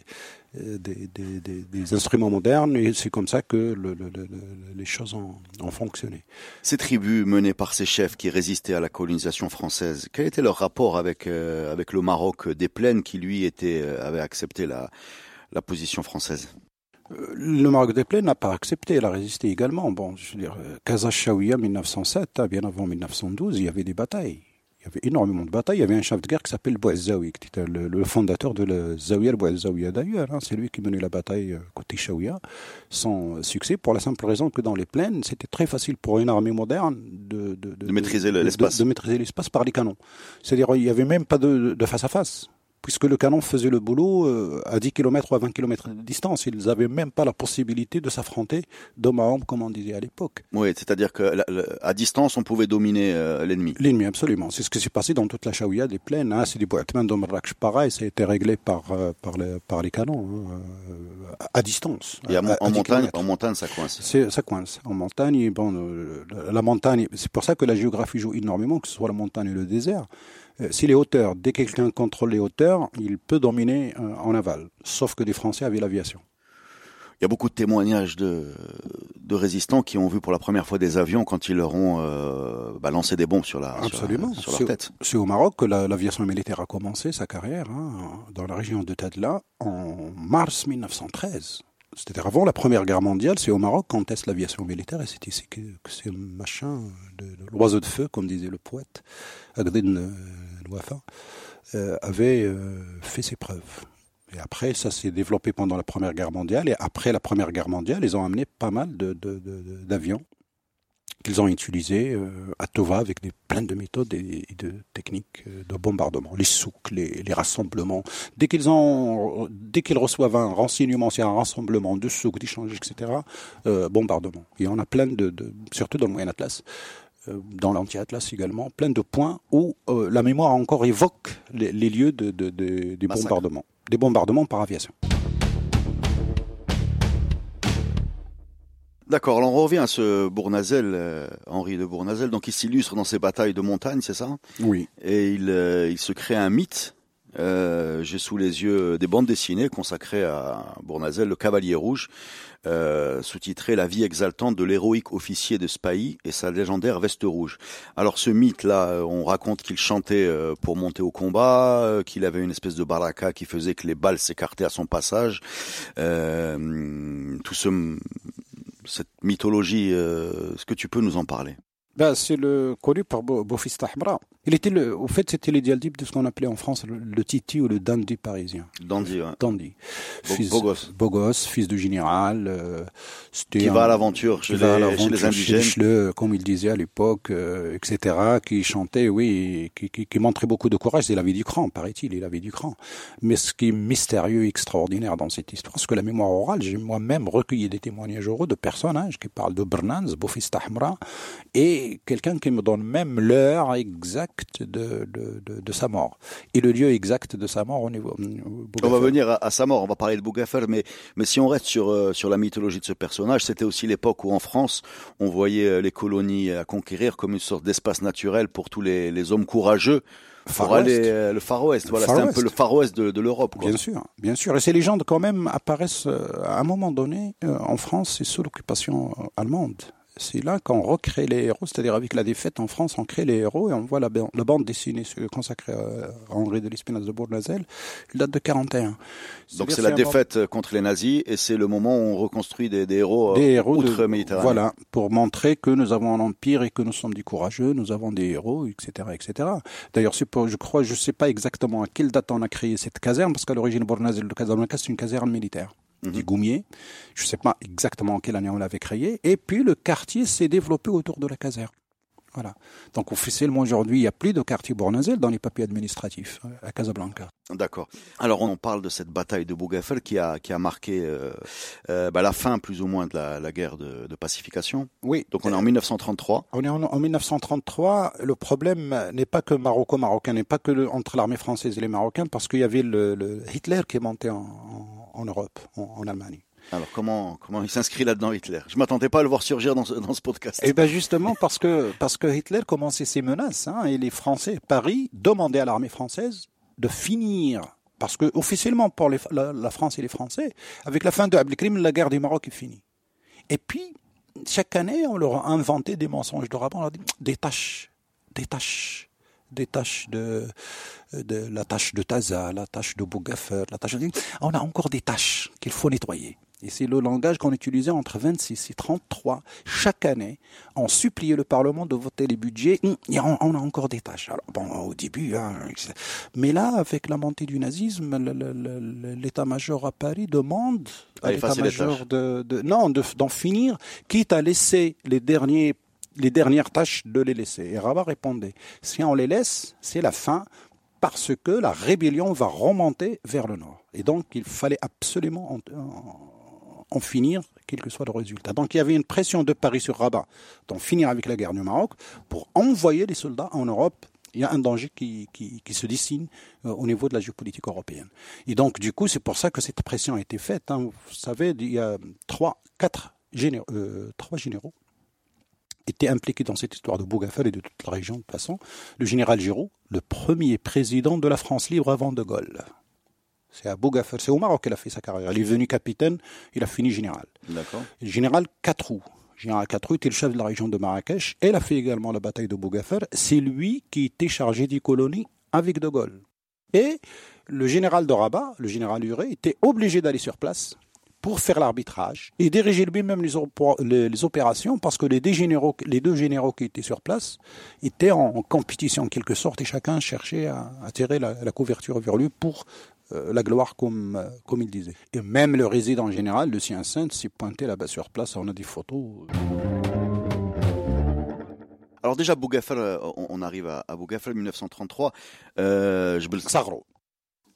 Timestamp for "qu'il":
159.63-159.77, 162.03-162.25, 282.47-282.59, 315.59-315.71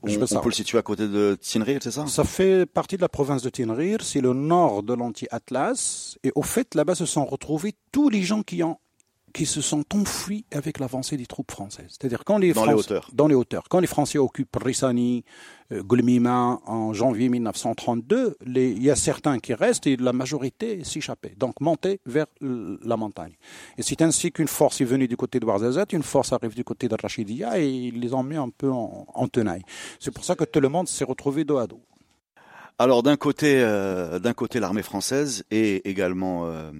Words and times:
On, 0.07 0.37
on, 0.37 0.41
peut 0.41 0.49
le 0.49 0.53
situer 0.53 0.77
à 0.77 0.81
côté 0.81 1.07
de 1.07 1.37
Tinrir, 1.41 1.79
c'est 1.81 1.91
ça? 1.91 2.05
Ça 2.07 2.23
fait 2.23 2.65
partie 2.65 2.95
de 2.95 3.01
la 3.01 3.09
province 3.09 3.41
de 3.41 3.49
Tinrir, 3.49 4.01
c'est 4.01 4.21
le 4.21 4.33
nord 4.33 4.83
de 4.83 4.93
l'anti-Atlas. 4.93 6.17
Et 6.23 6.31
au 6.35 6.43
fait, 6.43 6.75
là-bas 6.75 6.95
se 6.95 7.05
sont 7.05 7.25
retrouvés 7.25 7.73
tous 7.91 8.09
les 8.09 8.21
gens 8.21 8.43
qui 8.43 8.61
ont 8.63 8.77
qui 9.35 9.45
se 9.45 9.59
sont 9.59 9.83
enfuis 9.93 10.45
avec 10.53 10.79
l'avancée 10.79 11.17
des 11.17 11.25
troupes 11.25 11.51
françaises. 11.51 11.89
C'est-à-dire 11.89 12.23
quand 12.23 12.37
les 12.37 12.53
dans 12.53 12.65
les 12.65 12.73
hauteurs. 12.73 13.09
Dans 13.11 13.27
les 13.27 13.35
hauteurs. 13.35 13.65
Quand 13.69 13.79
les 13.79 13.87
Français 13.87 14.17
occupent 14.17 14.55
Rissani, 14.55 15.25
euh, 15.73 15.83
en 16.65 16.93
janvier 16.93 17.27
1932, 17.27 18.37
il 18.45 18.81
y 18.81 18.89
a 18.89 18.95
certains 18.95 19.39
qui 19.39 19.53
restent 19.53 19.87
et 19.87 19.97
la 19.97 20.13
majorité 20.13 20.85
s'échappait. 20.85 21.33
Donc 21.37 21.59
montaient 21.59 21.99
vers 22.05 22.27
la 22.39 22.95
montagne. 22.95 23.33
Et 23.77 23.83
c'est 23.83 24.01
ainsi 24.01 24.31
qu'une 24.31 24.47
force 24.47 24.79
est 24.79 24.85
venue 24.85 25.09
du 25.09 25.17
côté 25.17 25.41
de 25.41 25.45
Warzazat, 25.45 25.87
une 25.91 26.03
force 26.03 26.31
arrive 26.31 26.55
du 26.55 26.63
côté 26.63 26.87
de 26.87 26.95
Rachidia 26.99 27.59
et 27.59 27.67
ils 27.67 27.99
les 27.99 28.13
ont 28.13 28.23
mis 28.23 28.37
un 28.37 28.49
peu 28.49 28.71
en, 28.71 29.05
en 29.13 29.27
tenaille. 29.27 29.63
C'est 29.99 30.11
pour 30.11 30.23
ça 30.23 30.35
que 30.35 30.45
tout 30.45 30.61
le 30.61 30.69
monde 30.69 30.87
s'est 30.87 31.03
retrouvé 31.03 31.43
dos 31.43 31.57
à 31.57 31.67
dos. 31.67 31.81
Alors 32.77 33.03
d'un 33.03 33.15
côté, 33.15 33.61
euh, 33.61 34.19
d'un 34.19 34.33
côté 34.33 34.59
l'armée 34.59 34.83
française 34.83 35.45
et 35.49 35.87
également 35.89 36.45
euh, 36.45 36.71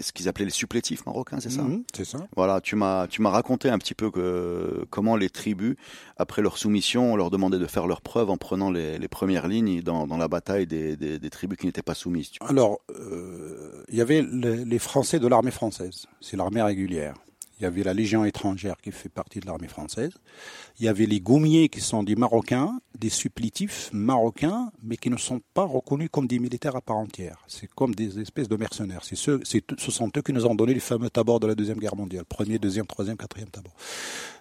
ce 0.00 0.10
qu'ils 0.10 0.28
appelaient 0.28 0.46
les 0.46 0.50
supplétifs 0.50 1.06
marocains, 1.06 1.38
c'est 1.38 1.50
ça 1.50 1.62
mhm, 1.62 1.84
C'est 1.94 2.04
ça. 2.04 2.18
Voilà, 2.34 2.60
tu 2.60 2.74
m'as 2.74 3.06
tu 3.06 3.22
m'as 3.22 3.30
raconté 3.30 3.68
un 3.70 3.78
petit 3.78 3.94
peu 3.94 4.10
que 4.10 4.84
comment 4.90 5.14
les 5.14 5.30
tribus 5.30 5.76
après 6.16 6.42
leur 6.42 6.58
soumission, 6.58 7.12
on 7.12 7.16
leur 7.16 7.30
demandait 7.30 7.60
de 7.60 7.66
faire 7.66 7.86
leurs 7.86 8.00
preuves 8.00 8.30
en 8.30 8.36
prenant 8.36 8.70
les, 8.70 8.98
les 8.98 9.08
premières 9.08 9.46
lignes 9.46 9.80
dans, 9.80 10.08
dans 10.08 10.16
la 10.16 10.26
bataille 10.26 10.66
des, 10.66 10.96
des, 10.96 11.20
des 11.20 11.30
tribus 11.30 11.56
qui 11.58 11.66
n'étaient 11.66 11.82
pas 11.82 11.94
soumises. 11.94 12.30
Alors, 12.40 12.80
euh, 12.90 13.84
il 13.88 13.96
y 13.96 14.00
avait 14.00 14.22
les, 14.22 14.64
les 14.64 14.78
Français 14.80 15.20
de 15.20 15.28
l'armée 15.28 15.52
française, 15.52 16.06
c'est 16.20 16.36
l'armée 16.36 16.62
régulière. 16.62 17.14
Il 17.58 17.62
y 17.62 17.66
avait 17.66 17.84
la 17.84 17.94
Légion 17.94 18.24
étrangère 18.24 18.76
qui 18.82 18.90
fait 18.90 19.08
partie 19.08 19.38
de 19.38 19.46
l'armée 19.46 19.68
française. 19.68 20.12
Il 20.80 20.84
y 20.84 20.88
avait 20.88 21.06
les 21.06 21.20
goumiers 21.20 21.68
qui 21.68 21.80
sont 21.80 22.02
des 22.02 22.16
Marocains, 22.16 22.80
des 22.98 23.10
supplétifs 23.10 23.90
marocains, 23.92 24.72
mais 24.82 24.96
qui 24.96 25.08
ne 25.08 25.16
sont 25.16 25.40
pas 25.54 25.64
reconnus 25.64 26.08
comme 26.10 26.26
des 26.26 26.40
militaires 26.40 26.74
à 26.74 26.80
part 26.80 26.96
entière. 26.96 27.38
C'est 27.46 27.68
comme 27.68 27.94
des 27.94 28.18
espèces 28.18 28.48
de 28.48 28.56
mercenaires. 28.56 29.02
C'est 29.04 29.16
ceux, 29.16 29.40
ce 29.44 29.90
sont 29.90 30.10
eux 30.16 30.22
qui 30.22 30.32
nous 30.32 30.46
ont 30.46 30.54
donné 30.54 30.74
les 30.74 30.80
fameux 30.80 31.10
tabords 31.10 31.40
de 31.40 31.46
la 31.46 31.54
Deuxième 31.54 31.78
Guerre 31.78 31.96
mondiale. 31.96 32.24
Premier, 32.24 32.58
deuxième, 32.58 32.86
troisième, 32.86 33.16
quatrième 33.16 33.50
tabord. 33.50 33.74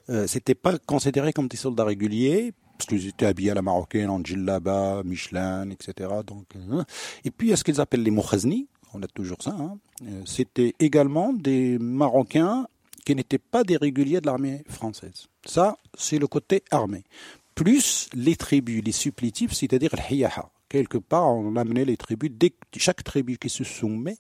Euh, 0.10 0.26
C'était 0.28 0.56
pas 0.56 0.78
considéré 0.80 1.34
comme 1.34 1.48
des 1.48 1.58
soldats 1.58 1.86
réguliers, 1.86 2.54
parce 2.78 2.88
qu'ils 2.88 3.08
étaient 3.08 3.28
habillés 3.28 3.52
à 3.52 3.54
la 3.56 3.62
marocaine, 3.62 4.10
en 4.10 4.24
djellaba, 4.24 5.04
Michelin, 5.06 5.70
etc. 5.70 6.10
Euh, 6.12 6.84
et 7.24 7.32
puis, 7.32 7.48
il 7.48 7.50
y 7.52 7.54
a 7.54 7.58
ce 7.58 7.64
qu'ils 7.64 7.80
appellent 7.80 8.04
les 8.04 8.12
mouchazni, 8.12 8.68
on 8.94 9.02
a 9.02 9.08
toujours 9.08 9.42
ça. 9.42 9.56
Hein. 9.58 9.78
Euh, 10.04 10.22
c'était 10.26 10.76
également 10.80 11.34
des 11.34 11.78
Marocains 11.80 12.68
qui 13.04 13.16
n'étaient 13.16 13.38
pas 13.38 13.64
des 13.64 13.78
réguliers 13.78 14.22
de 14.22 14.28
l'armée 14.28 14.64
française. 14.70 15.28
Ça, 15.46 15.78
c'est 15.98 16.20
le 16.20 16.28
côté 16.28 16.64
armé. 16.72 17.04
Plus 17.56 18.10
les 18.14 18.36
tribus, 18.36 18.84
les 18.84 18.92
supplétifs, 18.92 19.54
c'est-à-dire 19.54 19.92
le 19.94 20.16
hiyaha. 20.16 20.50
Quelque 20.70 20.98
part, 20.98 21.28
on 21.28 21.56
amenait 21.56 21.86
les 21.86 21.98
tribus, 21.98 22.32
chaque 22.78 23.04
tribu 23.04 23.38
qui 23.38 23.50
se 23.50 23.64
soumet 23.64 24.18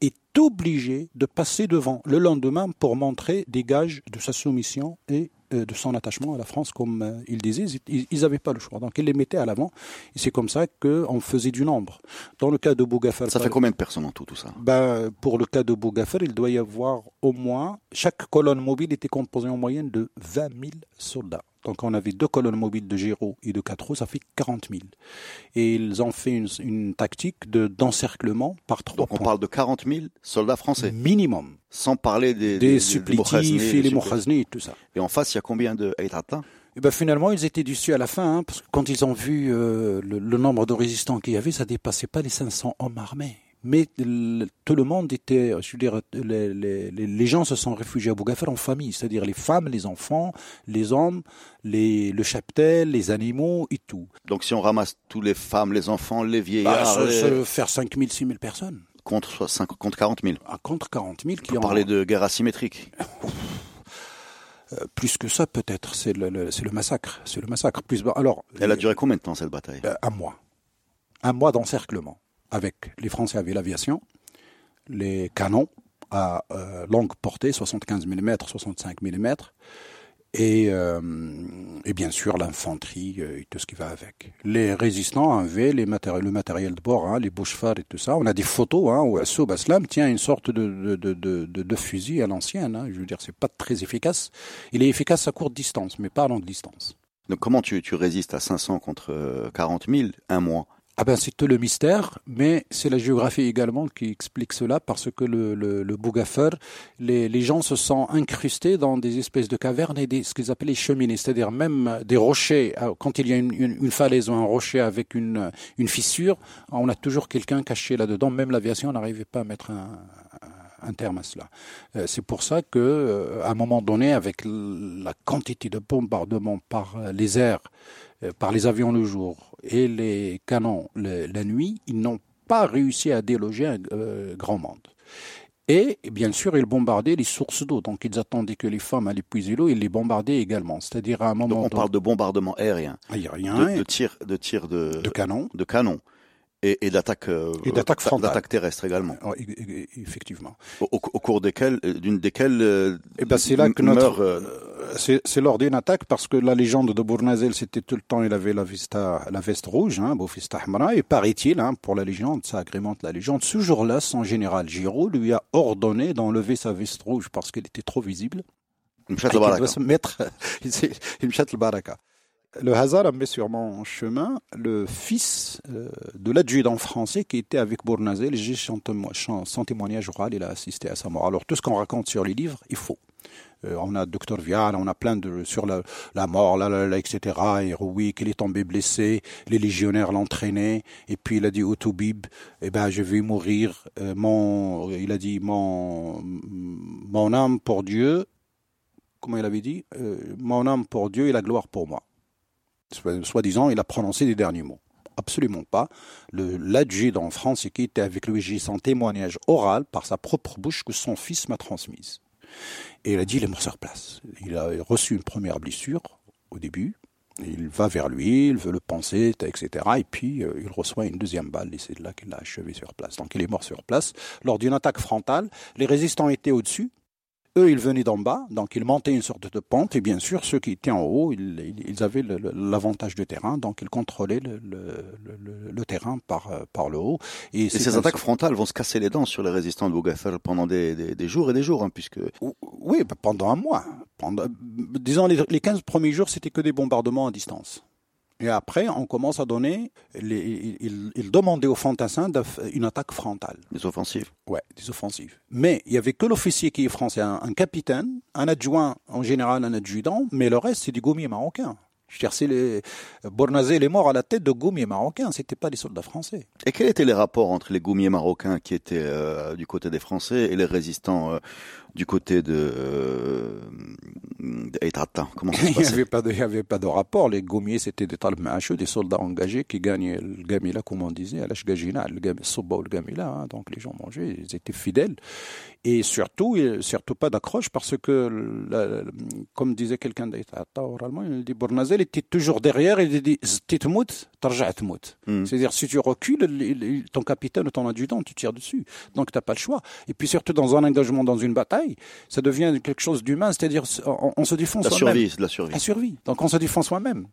est 0.00 0.38
obligé 0.38 1.08
de 1.14 1.26
passer 1.26 1.66
devant 1.66 2.02
le 2.04 2.18
lendemain 2.18 2.70
pour 2.78 2.94
montrer 2.94 3.44
des 3.48 3.64
gages 3.64 4.02
de 4.12 4.18
sa 4.18 4.32
soumission 4.32 4.98
et 5.08 5.30
de 5.50 5.74
son 5.74 5.94
attachement 5.94 6.34
à 6.34 6.38
la 6.38 6.44
France, 6.44 6.72
comme 6.72 7.02
euh, 7.02 7.20
il 7.26 7.38
disait, 7.38 7.66
ils 7.88 8.20
n'avaient 8.20 8.38
pas 8.38 8.52
le 8.52 8.60
choix. 8.60 8.78
Donc 8.78 8.92
ils 8.98 9.04
les 9.04 9.12
mettaient 9.12 9.38
à 9.38 9.46
l'avant, 9.46 9.70
et 10.14 10.18
c'est 10.18 10.30
comme 10.30 10.48
ça 10.48 10.66
qu'on 10.66 11.20
faisait 11.20 11.50
du 11.50 11.64
nombre. 11.64 12.00
Dans 12.38 12.50
le 12.50 12.58
cas 12.58 12.74
de 12.74 12.84
Bougafer... 12.84 13.28
Ça 13.30 13.40
fait 13.40 13.48
combien 13.48 13.70
de 13.70 13.76
personnes 13.76 14.04
en 14.04 14.12
tout, 14.12 14.24
tout 14.24 14.36
ça? 14.36 14.48
Ben, 14.58 15.10
Pour 15.20 15.38
le 15.38 15.46
cas 15.46 15.62
de 15.62 15.74
Bougafer, 15.74 16.18
il 16.22 16.34
doit 16.34 16.50
y 16.50 16.58
avoir 16.58 17.02
au 17.22 17.32
moins... 17.32 17.78
Chaque 17.92 18.26
colonne 18.30 18.60
mobile 18.60 18.92
était 18.92 19.08
composée 19.08 19.48
en 19.48 19.56
moyenne 19.56 19.90
de 19.90 20.10
20 20.20 20.48
000 20.50 20.72
soldats. 20.98 21.42
Donc 21.64 21.82
on 21.82 21.94
avait 21.94 22.12
deux 22.12 22.28
colonnes 22.28 22.56
mobiles 22.56 22.86
de 22.86 22.96
Géraud 22.96 23.36
et 23.42 23.52
de 23.52 23.60
Quatre 23.60 23.94
ça 23.94 24.06
fait 24.06 24.20
40 24.36 24.68
000. 24.70 24.82
Et 25.54 25.74
ils 25.74 26.02
ont 26.02 26.12
fait 26.12 26.42
une, 26.60 26.94
tactique 26.94 27.50
de 27.50 27.66
d'encerclement 27.66 28.56
par 28.66 28.82
trois 28.82 29.06
Donc 29.06 29.20
on 29.20 29.24
parle 29.24 29.38
de 29.38 29.46
40 29.46 29.84
000 29.86 30.06
soldats 30.22 30.56
français 30.56 30.92
Minimum. 30.92 31.56
Sans 31.70 31.96
parler 31.96 32.32
des, 32.32 32.58
des, 32.58 32.80
supplétifs 32.80 33.74
et 33.74 33.82
les 33.82 34.40
et 34.40 34.44
tout 34.50 34.60
ça. 34.60 34.74
Et 34.94 35.00
en 35.00 35.08
face, 35.08 35.34
il 35.34 35.36
y 35.36 35.38
a 35.38 35.42
combien 35.42 35.74
de 35.74 35.94
et 36.76 36.80
ben 36.80 36.92
finalement, 36.92 37.32
ils 37.32 37.44
étaient 37.44 37.64
déçus 37.64 37.92
à 37.92 37.98
la 37.98 38.06
fin, 38.06 38.36
hein, 38.36 38.42
parce 38.44 38.60
que 38.60 38.66
quand 38.70 38.88
ils 38.88 39.04
ont 39.04 39.12
vu 39.12 39.52
euh, 39.52 40.00
le, 40.00 40.20
le, 40.20 40.38
nombre 40.38 40.64
de 40.64 40.72
résistants 40.72 41.18
qu'il 41.18 41.32
y 41.32 41.36
avait, 41.36 41.50
ça 41.50 41.64
dépassait 41.64 42.06
pas 42.06 42.22
les 42.22 42.28
500 42.28 42.76
hommes 42.78 42.98
armés 42.98 43.36
mais 43.68 43.86
tout 44.64 44.74
le 44.74 44.82
monde 44.84 45.12
était, 45.12 45.52
je 45.60 45.72
veux 45.72 45.78
dire, 45.78 46.00
les, 46.14 46.54
les, 46.54 46.90
les 46.90 47.26
gens 47.26 47.44
se 47.44 47.54
sont 47.54 47.74
réfugiés 47.74 48.10
à 48.10 48.14
Bougafer 48.14 48.48
en 48.48 48.56
famille, 48.56 48.94
c'est-à-dire 48.94 49.26
les 49.26 49.34
femmes, 49.34 49.68
les 49.68 49.84
enfants, 49.84 50.32
les 50.66 50.92
hommes, 50.94 51.22
les, 51.64 52.10
le 52.12 52.22
cheptel, 52.22 52.90
les 52.92 53.10
animaux 53.10 53.66
et 53.70 53.76
tout. 53.86 54.08
Donc 54.24 54.42
si 54.42 54.54
on 54.54 54.62
ramasse 54.62 54.96
tous 55.10 55.20
les 55.20 55.34
femmes, 55.34 55.74
les 55.74 55.90
enfants, 55.90 56.22
les 56.22 56.40
vieillards... 56.40 56.96
Bah, 56.96 57.10
ça, 57.12 57.44
faire 57.44 57.68
5 57.68 57.94
000, 57.94 58.08
6 58.10 58.26
000 58.26 58.38
personnes. 58.38 58.80
Contre, 59.04 59.46
5, 59.48 59.66
contre 59.66 59.98
40 59.98 60.20
000 60.22 60.36
ah, 60.46 60.58
Contre 60.62 60.88
40 60.88 61.24
000 61.26 61.36
qui 61.36 61.56
ont... 61.56 61.60
parler 61.60 61.84
de 61.84 62.04
guerre 62.04 62.22
asymétrique 62.22 62.90
euh, 64.72 64.76
plus 64.94 65.16
que 65.18 65.28
ça, 65.28 65.46
peut-être. 65.46 65.94
C'est 65.94 66.12
le, 66.14 66.28
le, 66.30 66.44
le, 66.62 66.70
massacre. 66.70 67.20
C'est 67.24 67.40
le 67.40 67.46
massacre. 67.46 67.82
Plus, 67.82 68.02
alors, 68.16 68.44
Elle 68.60 68.70
a 68.72 68.76
duré 68.76 68.94
combien 68.94 69.16
de 69.16 69.20
temps, 69.20 69.34
cette 69.34 69.48
bataille? 69.50 69.80
euh, 69.84 69.94
Un 70.02 70.10
mois. 70.10 70.36
Un 71.22 71.32
mois 71.32 71.52
d'encerclement 71.52 72.18
avec 72.50 72.92
les 72.98 73.08
Français 73.08 73.38
avaient 73.38 73.54
l'aviation, 73.54 74.00
les 74.88 75.30
canons 75.34 75.68
à 76.10 76.44
euh, 76.52 76.86
longue 76.88 77.12
portée, 77.20 77.52
75 77.52 78.06
mm, 78.06 78.36
65 78.46 79.02
mm, 79.02 79.34
et, 80.34 80.66
euh, 80.68 81.00
et 81.84 81.94
bien 81.94 82.10
sûr 82.10 82.36
l'infanterie 82.36 83.16
euh, 83.18 83.40
et 83.40 83.46
tout 83.48 83.58
ce 83.58 83.66
qui 83.66 83.74
va 83.74 83.88
avec. 83.88 84.32
Les 84.44 84.74
résistants 84.74 85.38
avaient 85.38 85.72
les 85.72 85.86
matériels, 85.86 86.24
le 86.24 86.30
matériel 86.30 86.74
de 86.74 86.80
bord, 86.80 87.06
hein, 87.06 87.18
les 87.18 87.30
bouches-phares 87.30 87.78
et 87.78 87.84
tout 87.84 87.98
ça. 87.98 88.16
On 88.16 88.26
a 88.26 88.32
des 88.32 88.42
photos 88.42 88.90
hein, 88.90 89.02
où 89.02 89.18
Assoub 89.18 89.50
Aslam 89.50 89.86
tient 89.86 90.08
une 90.08 90.18
sorte 90.18 90.50
de, 90.50 90.96
de, 90.96 91.12
de, 91.14 91.44
de, 91.46 91.76
fusil 91.76 92.22
à 92.22 92.26
l'ancienne. 92.26 92.76
Hein. 92.76 92.88
Je 92.90 92.98
veux 92.98 93.06
dire, 93.06 93.20
c'est 93.20 93.34
pas 93.34 93.48
très 93.48 93.82
efficace. 93.82 94.30
Il 94.72 94.82
est 94.82 94.88
efficace 94.88 95.28
à 95.28 95.32
courte 95.32 95.54
distance, 95.54 95.98
mais 95.98 96.10
pas 96.10 96.24
à 96.24 96.28
longue 96.28 96.44
distance. 96.44 96.96
Donc 97.28 97.40
comment 97.40 97.60
tu, 97.60 97.82
tu 97.82 97.94
résistes 97.94 98.32
à 98.32 98.40
500 98.40 98.78
contre 98.78 99.50
40 99.52 99.86
000 99.88 100.08
un 100.30 100.40
mois? 100.40 100.66
Ah 101.00 101.04
ben 101.04 101.14
c'est 101.14 101.30
tout 101.30 101.46
le 101.46 101.58
mystère, 101.58 102.18
mais 102.26 102.66
c'est 102.72 102.90
la 102.90 102.98
géographie 102.98 103.42
également 103.42 103.86
qui 103.86 104.10
explique 104.10 104.52
cela 104.52 104.80
parce 104.80 105.08
que 105.12 105.24
le, 105.24 105.54
le, 105.54 105.84
le 105.84 105.96
les, 106.98 107.28
les, 107.28 107.40
gens 107.40 107.62
se 107.62 107.76
sont 107.76 108.08
incrustés 108.10 108.76
dans 108.78 108.98
des 108.98 109.20
espèces 109.20 109.46
de 109.46 109.56
cavernes 109.56 109.96
et 109.96 110.08
des, 110.08 110.24
ce 110.24 110.34
qu'ils 110.34 110.50
appellent 110.50 110.66
les 110.66 110.74
cheminées, 110.74 111.16
c'est-à-dire 111.16 111.52
même 111.52 112.00
des 112.04 112.16
rochers. 112.16 112.74
Ah, 112.76 112.88
quand 112.98 113.20
il 113.20 113.28
y 113.28 113.32
a 113.32 113.36
une, 113.36 113.52
une, 113.54 113.90
falaise 113.92 114.28
ou 114.28 114.32
un 114.32 114.44
rocher 114.44 114.80
avec 114.80 115.14
une, 115.14 115.52
une 115.78 115.86
fissure, 115.86 116.36
on 116.72 116.88
a 116.88 116.96
toujours 116.96 117.28
quelqu'un 117.28 117.62
caché 117.62 117.96
là-dedans. 117.96 118.30
Même 118.30 118.50
l'aviation 118.50 118.90
n'arrivait 118.90 119.24
pas 119.24 119.40
à 119.40 119.44
mettre 119.44 119.70
un, 119.70 120.00
un 120.42 120.57
terme 120.92 121.18
à 121.18 121.22
cela. 121.22 121.48
Euh, 121.96 122.06
c'est 122.06 122.22
pour 122.22 122.42
ça 122.42 122.62
que, 122.62 122.78
euh, 122.78 123.42
à 123.44 123.50
un 123.50 123.54
moment 123.54 123.82
donné, 123.82 124.12
avec 124.12 124.42
la 124.44 125.14
quantité 125.24 125.68
de 125.68 125.78
bombardements 125.78 126.60
par 126.68 126.96
les 127.12 127.38
airs, 127.38 127.62
euh, 128.22 128.32
par 128.38 128.52
les 128.52 128.66
avions 128.66 128.92
le 128.92 129.04
jour 129.04 129.56
et 129.62 129.88
les 129.88 130.40
canons 130.46 130.88
la 130.94 131.44
nuit, 131.44 131.80
ils 131.86 132.00
n'ont 132.00 132.20
pas 132.46 132.66
réussi 132.66 133.12
à 133.12 133.22
déloger 133.22 133.66
un 133.66 133.78
grand 134.36 134.58
monde. 134.58 134.88
Et 135.70 135.98
bien 136.10 136.32
sûr, 136.32 136.56
ils 136.56 136.64
bombardaient 136.64 137.14
les 137.14 137.24
sources 137.24 137.66
d'eau. 137.66 137.82
Donc, 137.82 138.06
ils 138.06 138.18
attendaient 138.18 138.56
que 138.56 138.66
les 138.66 138.78
femmes 138.78 139.06
allaient 139.06 139.20
puiser 139.20 139.54
l'eau, 139.54 139.68
ils 139.68 139.78
les 139.78 139.90
bombardaient 139.90 140.38
également. 140.38 140.80
C'est-à-dire 140.80 141.20
à 141.20 141.28
un 141.28 141.34
moment. 141.34 141.56
Donc, 141.56 141.66
on 141.66 141.68
parle 141.76 141.90
de 141.90 141.98
bombardement 141.98 142.54
aérien. 142.54 142.96
Aérien. 143.10 143.66
De, 143.66 143.78
de 143.78 143.82
tir, 143.82 144.16
de 144.24 144.36
tir 144.36 144.66
de. 144.66 145.02
De 145.02 145.10
canon. 145.10 145.50
De 145.52 145.64
canon. 145.64 146.00
Et, 146.62 146.76
et 146.84 146.90
d'attaque 146.90 147.28
euh, 147.28 147.52
d'attaque 147.72 148.48
terrestre 148.48 148.84
également. 148.84 149.16
Oh, 149.24 149.32
effectivement. 149.96 150.56
Au, 150.80 150.88
au, 150.90 151.20
cours 151.20 151.40
desquelles, 151.40 151.78
euh, 151.84 151.94
d'une 151.94 152.18
desquelles. 152.18 152.60
Euh, 152.60 152.96
et 153.16 153.22
eh 153.22 153.24
ben 153.26 153.38
c'est 153.38 153.54
là 153.54 153.70
que 153.70 153.80
notre. 153.80 154.20
Euh, 154.20 154.40
c'est 154.96 155.40
lors 155.40 155.58
d'une 155.58 155.76
attaque 155.76 156.04
parce 156.06 156.26
que 156.26 156.36
la 156.36 156.56
légende 156.56 156.92
de 156.92 157.02
Bournazel, 157.02 157.54
c'était 157.54 157.80
tout 157.80 157.94
le 157.94 158.02
temps, 158.02 158.24
il 158.24 158.32
avait 158.34 158.52
la 158.52 158.64
vista, 158.64 159.24
la 159.30 159.38
veste 159.38 159.66
rouge, 159.66 160.00
hein, 160.00 160.16
Bofista 160.16 160.58
Hamra, 160.66 160.96
et 160.96 161.04
paraît-il, 161.04 161.60
hein, 161.60 161.74
pour 161.80 161.94
la 161.94 162.04
légende, 162.04 162.44
ça 162.44 162.58
agrémente 162.58 163.04
la 163.04 163.12
légende. 163.12 163.44
Ce 163.44 163.58
jour-là, 163.58 164.00
son 164.00 164.24
général 164.24 164.68
Giraud 164.68 165.10
lui 165.10 165.32
a 165.32 165.44
ordonné 165.52 166.12
d'enlever 166.12 166.56
sa 166.56 166.72
veste 166.72 167.02
rouge 167.02 167.28
parce 167.30 167.52
qu'elle 167.52 167.66
était 167.66 167.82
trop 167.82 168.00
visible. 168.00 168.42
Il 169.08 169.16
doit 169.16 169.66
se 169.68 169.78
mettre, 169.78 170.22
il 170.64 171.28
le 171.28 171.56
baraka 171.56 171.98
le 172.60 172.74
hasard 172.74 173.06
a 173.06 173.12
mis 173.12 173.26
sur 173.26 173.48
mon 173.48 173.84
chemin 173.84 174.40
le 174.56 174.86
fils 174.86 175.60
euh, 175.70 175.88
de 176.14 176.32
l'adjudant 176.32 176.76
français 176.76 177.24
qui 177.24 177.38
était 177.38 177.58
avec 177.58 177.84
Bournazel. 177.84 178.34
J'ai 178.34 178.54
son, 178.54 178.80
témoignage 179.64 180.08
oral, 180.08 180.34
il 180.34 180.42
a 180.42 180.48
assisté 180.48 180.88
à 180.88 180.96
sa 180.96 181.08
mort. 181.08 181.26
Alors 181.26 181.44
tout 181.44 181.56
ce 181.56 181.62
qu'on 181.62 181.76
raconte 181.76 182.08
sur 182.08 182.24
les 182.24 182.34
livres, 182.34 182.58
il 182.68 182.76
faut. 182.76 182.98
Euh, 183.64 183.76
on 183.80 183.94
a 183.94 184.06
Docteur 184.06 184.40
Vial, 184.40 184.76
on 184.76 184.86
a 184.86 184.94
plein 184.94 185.16
de 185.16 185.42
sur 185.44 185.66
la, 185.66 186.26
mort, 186.26 186.56
là, 186.56 186.96
etc. 186.96 187.36
Et 187.62 187.74
oui, 187.80 188.12
qu'il 188.12 188.28
est 188.28 188.38
tombé 188.38 188.64
blessé, 188.64 189.22
les 189.48 189.58
légionnaires 189.58 190.12
l'entraînaient, 190.12 190.82
et 191.08 191.16
puis 191.16 191.38
il 191.38 191.46
a 191.46 191.50
dit 191.50 191.64
au 191.64 191.74
Toubib, 191.74 192.26
eh 192.62 192.70
ben 192.70 192.88
je 192.90 193.02
vais 193.02 193.20
mourir. 193.20 193.84
Euh, 193.98 194.14
il 194.98 195.10
a 195.12 195.18
dit 195.18 195.40
mon 195.40 196.22
mon 196.22 197.32
âme 197.32 197.60
pour 197.60 197.82
Dieu. 197.82 198.26
Comment 199.20 199.38
il 199.38 199.44
avait 199.44 199.60
dit? 199.60 199.84
Mon 200.38 200.64
âme 200.68 200.86
pour 200.86 201.10
Dieu 201.10 201.26
et 201.26 201.32
la 201.32 201.42
gloire 201.42 201.66
pour 201.66 201.88
moi. 201.88 202.04
Soi-disant, 202.92 203.70
il 203.70 203.78
a 203.78 203.84
prononcé 203.84 204.24
les 204.24 204.34
derniers 204.34 204.62
mots. 204.62 204.80
Absolument 205.16 205.64
pas. 205.64 205.88
L'adjudant 206.32 207.30
français 207.30 207.70
qui 207.70 207.82
était 207.82 208.02
avec 208.02 208.26
lui, 208.28 208.40
j'ai 208.40 208.58
son 208.58 208.78
témoignage 208.78 209.38
oral 209.46 209.84
par 209.84 210.06
sa 210.06 210.16
propre 210.16 210.58
bouche 210.58 210.84
que 210.84 210.92
son 210.92 211.16
fils 211.16 211.48
m'a 211.48 211.56
transmise. 211.56 212.20
Et 213.04 213.14
il 213.14 213.18
a 213.18 213.24
dit, 213.24 213.38
il 213.38 213.44
est 213.44 213.48
mort 213.48 213.62
sur 213.62 213.78
place. 213.78 214.20
Il 214.44 214.56
a 214.56 214.70
reçu 214.86 215.14
une 215.14 215.22
première 215.22 215.60
blessure 215.60 216.02
au 216.50 216.58
début. 216.58 216.94
Il 217.40 217.68
va 217.68 217.86
vers 217.86 218.08
lui, 218.08 218.48
il 218.48 218.56
veut 218.56 218.72
le 218.72 218.80
penser, 218.80 219.32
etc. 219.40 219.84
Et 219.98 220.04
puis, 220.04 220.42
euh, 220.42 220.60
il 220.60 220.68
reçoit 220.68 221.06
une 221.06 221.18
deuxième 221.18 221.50
balle 221.50 221.72
et 221.72 221.78
c'est 221.78 221.98
là 222.00 222.12
qu'il 222.12 222.30
l'a 222.30 222.38
achevé 222.38 222.74
sur 222.74 222.94
place. 222.94 223.16
Donc, 223.16 223.32
il 223.36 223.42
est 223.42 223.46
mort 223.46 223.62
sur 223.62 223.84
place. 223.84 224.12
Lors 224.42 224.58
d'une 224.58 224.72
attaque 224.72 224.98
frontale, 224.98 225.48
les 225.76 225.86
résistants 225.86 226.28
étaient 226.28 226.50
au-dessus. 226.50 226.90
Eux, 227.58 227.70
ils 227.70 227.78
venaient 227.78 228.04
d'en 228.04 228.18
bas, 228.18 228.46
donc 228.50 228.76
ils 228.76 228.84
montaient 228.84 229.12
une 229.12 229.22
sorte 229.22 229.52
de 229.52 229.60
pente, 229.60 229.96
et 229.96 230.00
bien 230.00 230.18
sûr, 230.18 230.44
ceux 230.44 230.60
qui 230.60 230.72
étaient 230.72 230.90
en 230.90 231.02
haut, 231.02 231.32
ils, 231.32 232.02
avaient 232.02 232.22
l'avantage 232.22 233.14
du 233.14 233.26
terrain, 233.26 233.58
donc 233.58 233.82
ils 233.82 233.88
contrôlaient 233.88 234.40
le, 234.40 235.84
terrain 235.84 236.18
par, 236.26 236.50
par 236.72 236.88
le 236.88 236.98
haut. 236.98 237.18
Et, 237.52 237.68
ces 237.68 237.96
attaques 237.96 238.16
frontales 238.16 238.54
vont 238.54 238.66
se 238.66 238.72
casser 238.72 239.00
les 239.00 239.10
dents 239.10 239.24
sur 239.24 239.42
les 239.42 239.50
résistants 239.50 239.88
de 239.88 239.94
Bougafer 239.94 240.36
pendant 240.42 240.66
des, 240.66 241.16
jours 241.28 241.50
et 241.50 241.52
des 241.52 241.62
jours, 241.62 241.82
hein, 241.82 241.90
puisque... 241.90 242.20
Oui, 242.80 243.02
bah, 243.04 243.16
pendant 243.20 243.50
un 243.50 243.56
mois. 243.56 243.84
Pendant, 244.18 244.44
disons, 244.48 245.26
les, 245.26 245.42
les 245.48 245.60
15 245.60 245.82
premiers 245.82 246.12
jours, 246.12 246.28
c'était 246.28 246.50
que 246.50 246.60
des 246.60 246.72
bombardements 246.72 247.26
à 247.26 247.30
distance. 247.30 247.82
Et 248.40 248.48
après, 248.48 248.88
on 248.88 249.06
commence 249.06 249.40
à 249.40 249.44
donner, 249.44 249.90
les, 250.14 250.76
il, 250.80 251.10
il 251.16 251.30
demandait 251.30 251.66
aux 251.66 251.74
fantassins 251.74 252.30
une 252.72 252.84
attaque 252.84 253.12
frontale. 253.12 253.56
Des 253.72 253.84
offensives. 253.84 254.30
Ouais, 254.46 254.62
des 254.76 254.88
offensives. 254.90 255.38
Mais 255.50 255.82
il 255.86 255.94
y 255.94 255.98
avait 255.98 256.12
que 256.12 256.26
l'officier 256.26 256.70
qui 256.70 256.84
est 256.84 256.88
français, 256.88 257.20
un, 257.20 257.52
capitaine, 257.54 258.20
un 258.34 258.46
adjoint, 258.46 258.96
en 259.08 259.22
général 259.22 259.64
un 259.64 259.74
adjudant, 259.74 260.26
mais 260.30 260.48
le 260.48 260.58
reste 260.58 260.84
c'est 260.84 260.92
du 260.92 261.00
gommier 261.00 261.26
marocain. 261.26 261.76
Je 262.06 262.14
veux 262.14 262.30
dire, 262.30 262.48
les 262.48 262.82
Bornazé, 263.30 263.78
les 263.78 263.88
morts 263.88 264.08
à 264.08 264.14
la 264.14 264.22
tête 264.22 264.42
de 264.42 264.50
gommiers 264.50 264.86
marocains, 264.86 265.30
c'était 265.30 265.56
pas 265.56 265.68
des 265.68 265.76
soldats 265.76 266.00
français. 266.00 266.46
Et 266.64 266.72
quels 266.72 266.88
étaient 266.88 267.04
les 267.04 267.12
rapports 267.12 267.50
entre 267.50 267.70
les 267.70 267.80
gommiers 267.80 268.08
marocains 268.08 268.60
qui 268.60 268.72
étaient 268.72 268.96
euh, 268.98 269.56
du 269.56 269.66
côté 269.66 269.90
des 269.90 269.98
Français 269.98 270.48
et 270.50 270.56
les 270.56 270.64
résistants 270.64 271.32
euh, 271.32 271.38
du 271.94 272.06
côté 272.06 272.42
de 272.42 272.54
euh, 272.54 273.60
Comment 275.36 275.52
ça 275.52 275.62
se 275.62 275.66
Il 275.68 275.78
n'y 275.78 275.86
avait, 275.86 276.04
pas 276.04 276.22
de, 276.22 276.30
il 276.30 276.38
y 276.38 276.42
avait 276.42 276.62
pas 276.62 276.78
de 276.78 276.86
rapport. 276.86 277.28
Les 277.28 277.42
gommiers, 277.42 277.78
c'était 277.78 278.06
des 278.06 278.16
talmacheux, 278.16 278.76
des 278.76 278.86
soldats 278.86 279.20
engagés 279.20 279.64
qui 279.64 279.80
gagnaient 279.80 280.18
le 280.20 280.42
gamila, 280.44 280.82
comme 280.82 281.02
on 281.02 281.10
disait, 281.10 281.40
à 281.40 281.46
l'ashgajina, 281.46 282.06
le 282.08 282.20
le 282.20 282.88
gamila. 282.88 283.28
Hein, 283.28 283.46
donc 283.48 283.74
les 283.74 283.80
gens 283.80 283.94
mangeaient, 284.02 284.36
ils 284.38 284.54
étaient 284.54 284.72
fidèles. 284.72 285.16
Et 285.84 286.02
surtout, 286.02 286.56
surtout 286.80 287.14
pas 287.14 287.30
d'accroche 287.30 287.68
parce 287.68 287.96
que, 287.96 288.64
comme 289.54 289.74
disait 289.74 289.98
quelqu'un 289.98 290.26
d'Aïtata 290.26 290.82
oralement, 290.82 291.22
il 291.22 291.44
dit 291.44 291.54
Bournazel 291.54 292.00
était 292.00 292.22
toujours 292.22 292.60
derrière 292.60 293.00
il 293.00 293.22
dit 293.22 293.38
Titmout, 293.66 294.28
hmm. 295.26 295.44
C'est-à-dire, 295.44 295.72
si 295.72 295.86
tu 295.88 295.98
recules, 295.98 297.04
ton 297.12 297.22
capitaine 297.22 297.66
ou 297.66 297.70
ton 297.70 297.88
adjudant, 297.88 298.22
tu 298.22 298.34
tires 298.34 298.52
dessus. 298.52 298.84
Donc, 299.14 299.32
tu 299.32 299.38
n'as 299.38 299.42
pas 299.42 299.54
le 299.54 299.58
choix. 299.58 299.80
Et 300.08 300.14
puis, 300.14 300.28
surtout, 300.28 300.52
dans 300.52 300.76
un 300.76 300.84
engagement, 300.84 301.24
dans 301.24 301.36
une 301.36 301.54
bataille, 301.54 301.77
ça 302.28 302.40
devient 302.40 302.78
quelque 302.82 303.00
chose 303.00 303.22
d'humain, 303.22 303.52
c'est-à-dire, 303.52 303.84
on, 304.36 304.44
se 304.44 304.54
défend 304.54 304.82
soi-même. 304.82 305.14
La 305.14 305.28
survie, 305.28 305.34
la 305.38 305.48
survie. 305.48 305.72
La 305.72 305.78
survie. 305.78 306.14
Donc, 306.24 306.42
on 306.42 306.48
se 306.48 306.56
défend 306.56 306.82
soi-même. 306.82 307.26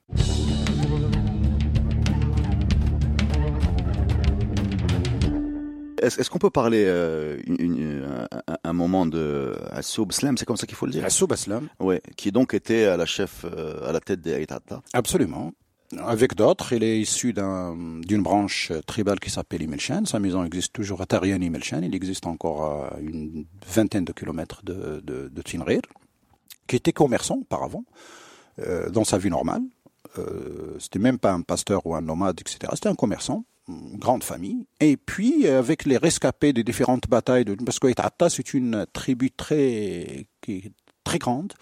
Est-ce 6.01 6.29
qu'on 6.29 6.39
peut 6.39 6.51
parler 6.51 6.83
euh, 6.85 7.37
un, 8.63 8.73
moment 8.73 9.05
de 9.05 9.55
Assoub 9.71 10.11
Slam, 10.11 10.37
c'est 10.37 10.45
comme 10.45 10.57
ça 10.57 10.67
qu'il 10.67 10.75
faut 10.75 10.85
le 10.85 10.91
dire? 10.91 11.05
Assoub 11.05 11.33
Slam. 11.35 11.67
Oui, 11.79 11.95
qui 12.15 12.31
donc 12.31 12.53
était 12.53 12.85
à 12.85 12.97
la 12.97 13.05
chef, 13.05 13.45
euh, 13.45 13.87
à 13.87 13.91
la 13.91 13.99
tête 13.99 14.21
des 14.21 14.33
Aïtata. 14.33 14.81
Absolument. 14.93 15.51
Avec 15.99 16.35
d'autres, 16.35 16.73
il 16.73 16.83
est 16.83 16.99
issu 16.99 17.31
d'une 17.33 18.23
branche 18.23 18.71
tribale 18.87 19.19
qui 19.19 19.29
s'appelle 19.29 19.61
Imelchen. 19.61 20.05
Sa 20.05 20.19
maison 20.19 20.43
existe 20.43 20.73
toujours 20.73 21.01
à 21.01 21.05
Tarian 21.05 21.39
Imelchen. 21.39 21.83
Il 21.83 21.93
existe 21.93 22.25
encore 22.25 22.65
à 22.65 22.99
une 22.99 23.45
vingtaine 23.67 24.03
de 24.03 24.11
kilomètres 24.11 24.61
de, 24.63 25.01
de, 25.03 25.29
qui 26.67 26.75
était 26.75 26.93
commerçant 26.93 27.35
auparavant, 27.35 27.85
euh, 28.59 28.89
dans 28.89 29.03
sa 29.03 29.17
vie 29.17 29.29
normale. 29.29 29.61
Euh, 30.17 30.75
c'était 30.79 30.99
même 30.99 31.19
pas 31.19 31.31
un 31.31 31.41
pasteur 31.41 31.85
ou 31.85 31.95
un 31.95 32.01
nomade, 32.01 32.39
etc. 32.39 32.71
C'était 32.73 32.89
un 32.89 32.95
commerçant 32.95 33.45
grande 33.67 34.23
famille. 34.23 34.67
Et 34.79 34.97
puis, 34.97 35.47
avec 35.47 35.85
les 35.85 35.97
rescapés 35.97 36.53
des 36.53 36.63
différentes 36.63 37.07
batailles, 37.09 37.45
de, 37.45 37.55
parce 37.55 37.79
que 37.79 37.87
Atta, 37.87 38.29
c'est 38.29 38.53
une 38.53 38.85
tribu 38.93 39.31
très, 39.31 40.27
très 41.03 41.19
grande, 41.19 41.53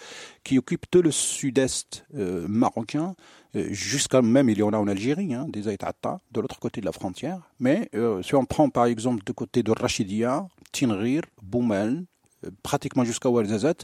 qui 0.44 0.58
occupe 0.58 0.90
tout 0.90 1.02
le 1.02 1.12
sud-est 1.12 2.06
euh, 2.16 2.46
marocain, 2.48 3.16
jusqu'à 3.54 4.22
même, 4.22 4.50
il 4.50 4.58
y 4.58 4.64
en 4.64 4.74
a 4.74 4.78
en 4.78 4.88
Algérie, 4.88 5.34
hein, 5.34 5.46
des 5.50 5.68
Aïtata, 5.68 6.20
de 6.32 6.42
l'autre 6.42 6.60
côté 6.60 6.82
de 6.82 6.86
la 6.86 6.92
frontière. 6.92 7.40
Mais 7.60 7.90
euh, 7.96 8.22
si 8.22 8.36
on 8.36 8.46
prend 8.46 8.70
par 8.70 8.86
exemple 8.86 9.24
du 9.24 9.34
côté 9.34 9.64
de 9.64 9.72
Rachidia, 9.72 10.48
Tinrir, 10.72 11.22
Boumel, 11.42 12.04
pratiquement 12.62 13.04
jusqu'à 13.04 13.30
Ouarzazat, 13.30 13.76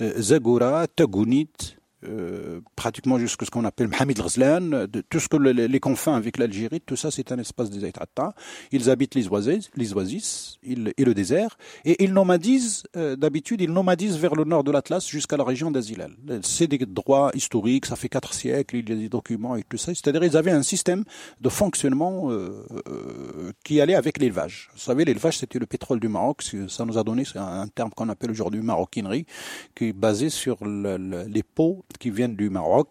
Zagoura, 0.00 0.86
Tagounit, 0.86 1.76
euh, 2.06 2.60
pratiquement 2.76 3.18
jusqu'à 3.18 3.46
ce 3.46 3.50
qu'on 3.50 3.64
appelle 3.64 3.88
Mohamed 3.88 4.16
Ghazlan, 4.18 4.86
de 4.86 5.00
tout 5.08 5.20
ce 5.20 5.28
que 5.28 5.36
les, 5.36 5.80
confins 5.80 6.14
avec 6.14 6.38
l'Algérie, 6.38 6.80
tout 6.80 6.96
ça 6.96 7.10
c'est 7.10 7.32
un 7.32 7.38
espace 7.38 7.70
des 7.70 7.86
États. 7.86 8.34
Ils 8.72 8.90
habitent 8.90 9.14
les 9.14 9.28
oasis, 9.28 9.70
les 9.74 9.94
oasis 9.94 10.58
et 10.62 11.04
le 11.04 11.14
désert, 11.14 11.56
et 11.84 12.02
ils 12.04 12.12
nomadisent, 12.12 12.84
euh, 12.96 13.16
d'habitude, 13.16 13.60
ils 13.60 13.72
nomadisent 13.72 14.16
vers 14.16 14.34
le 14.34 14.44
nord 14.44 14.64
de 14.64 14.70
l'Atlas 14.70 15.06
jusqu'à 15.08 15.36
la 15.36 15.44
région 15.44 15.70
d'Azilal. 15.70 16.12
C'est 16.42 16.66
des 16.66 16.78
droits 16.78 17.30
historiques, 17.34 17.86
ça 17.86 17.96
fait 17.96 18.08
quatre 18.08 18.34
siècles, 18.34 18.76
il 18.76 18.88
y 18.88 18.92
a 18.92 18.96
des 18.96 19.08
documents 19.08 19.56
et 19.56 19.62
tout 19.62 19.78
ça. 19.78 19.94
C'est-à-dire 19.94 20.24
ils 20.24 20.36
avaient 20.36 20.50
un 20.50 20.62
système 20.62 21.04
de 21.40 21.48
fonctionnement 21.48 22.30
euh, 22.30 23.52
qui 23.64 23.80
allait 23.80 23.94
avec 23.94 24.18
l'élevage. 24.18 24.70
Vous 24.74 24.80
savez, 24.80 25.04
l'élevage 25.04 25.38
c'était 25.38 25.58
le 25.58 25.66
pétrole 25.66 26.00
du 26.00 26.08
Maroc, 26.08 26.42
ça 26.68 26.84
nous 26.84 26.98
a 26.98 27.04
donné 27.04 27.24
un 27.36 27.68
terme 27.68 27.90
qu'on 27.90 28.08
appelle 28.08 28.30
aujourd'hui 28.30 28.60
maroquinerie, 28.60 29.26
qui 29.74 29.86
est 29.86 29.92
basé 29.92 30.30
sur 30.30 30.64
le, 30.64 31.24
les 31.26 31.42
pots 31.42 31.84
qui 31.98 32.10
viennent 32.10 32.36
du 32.36 32.50
Maroc 32.50 32.88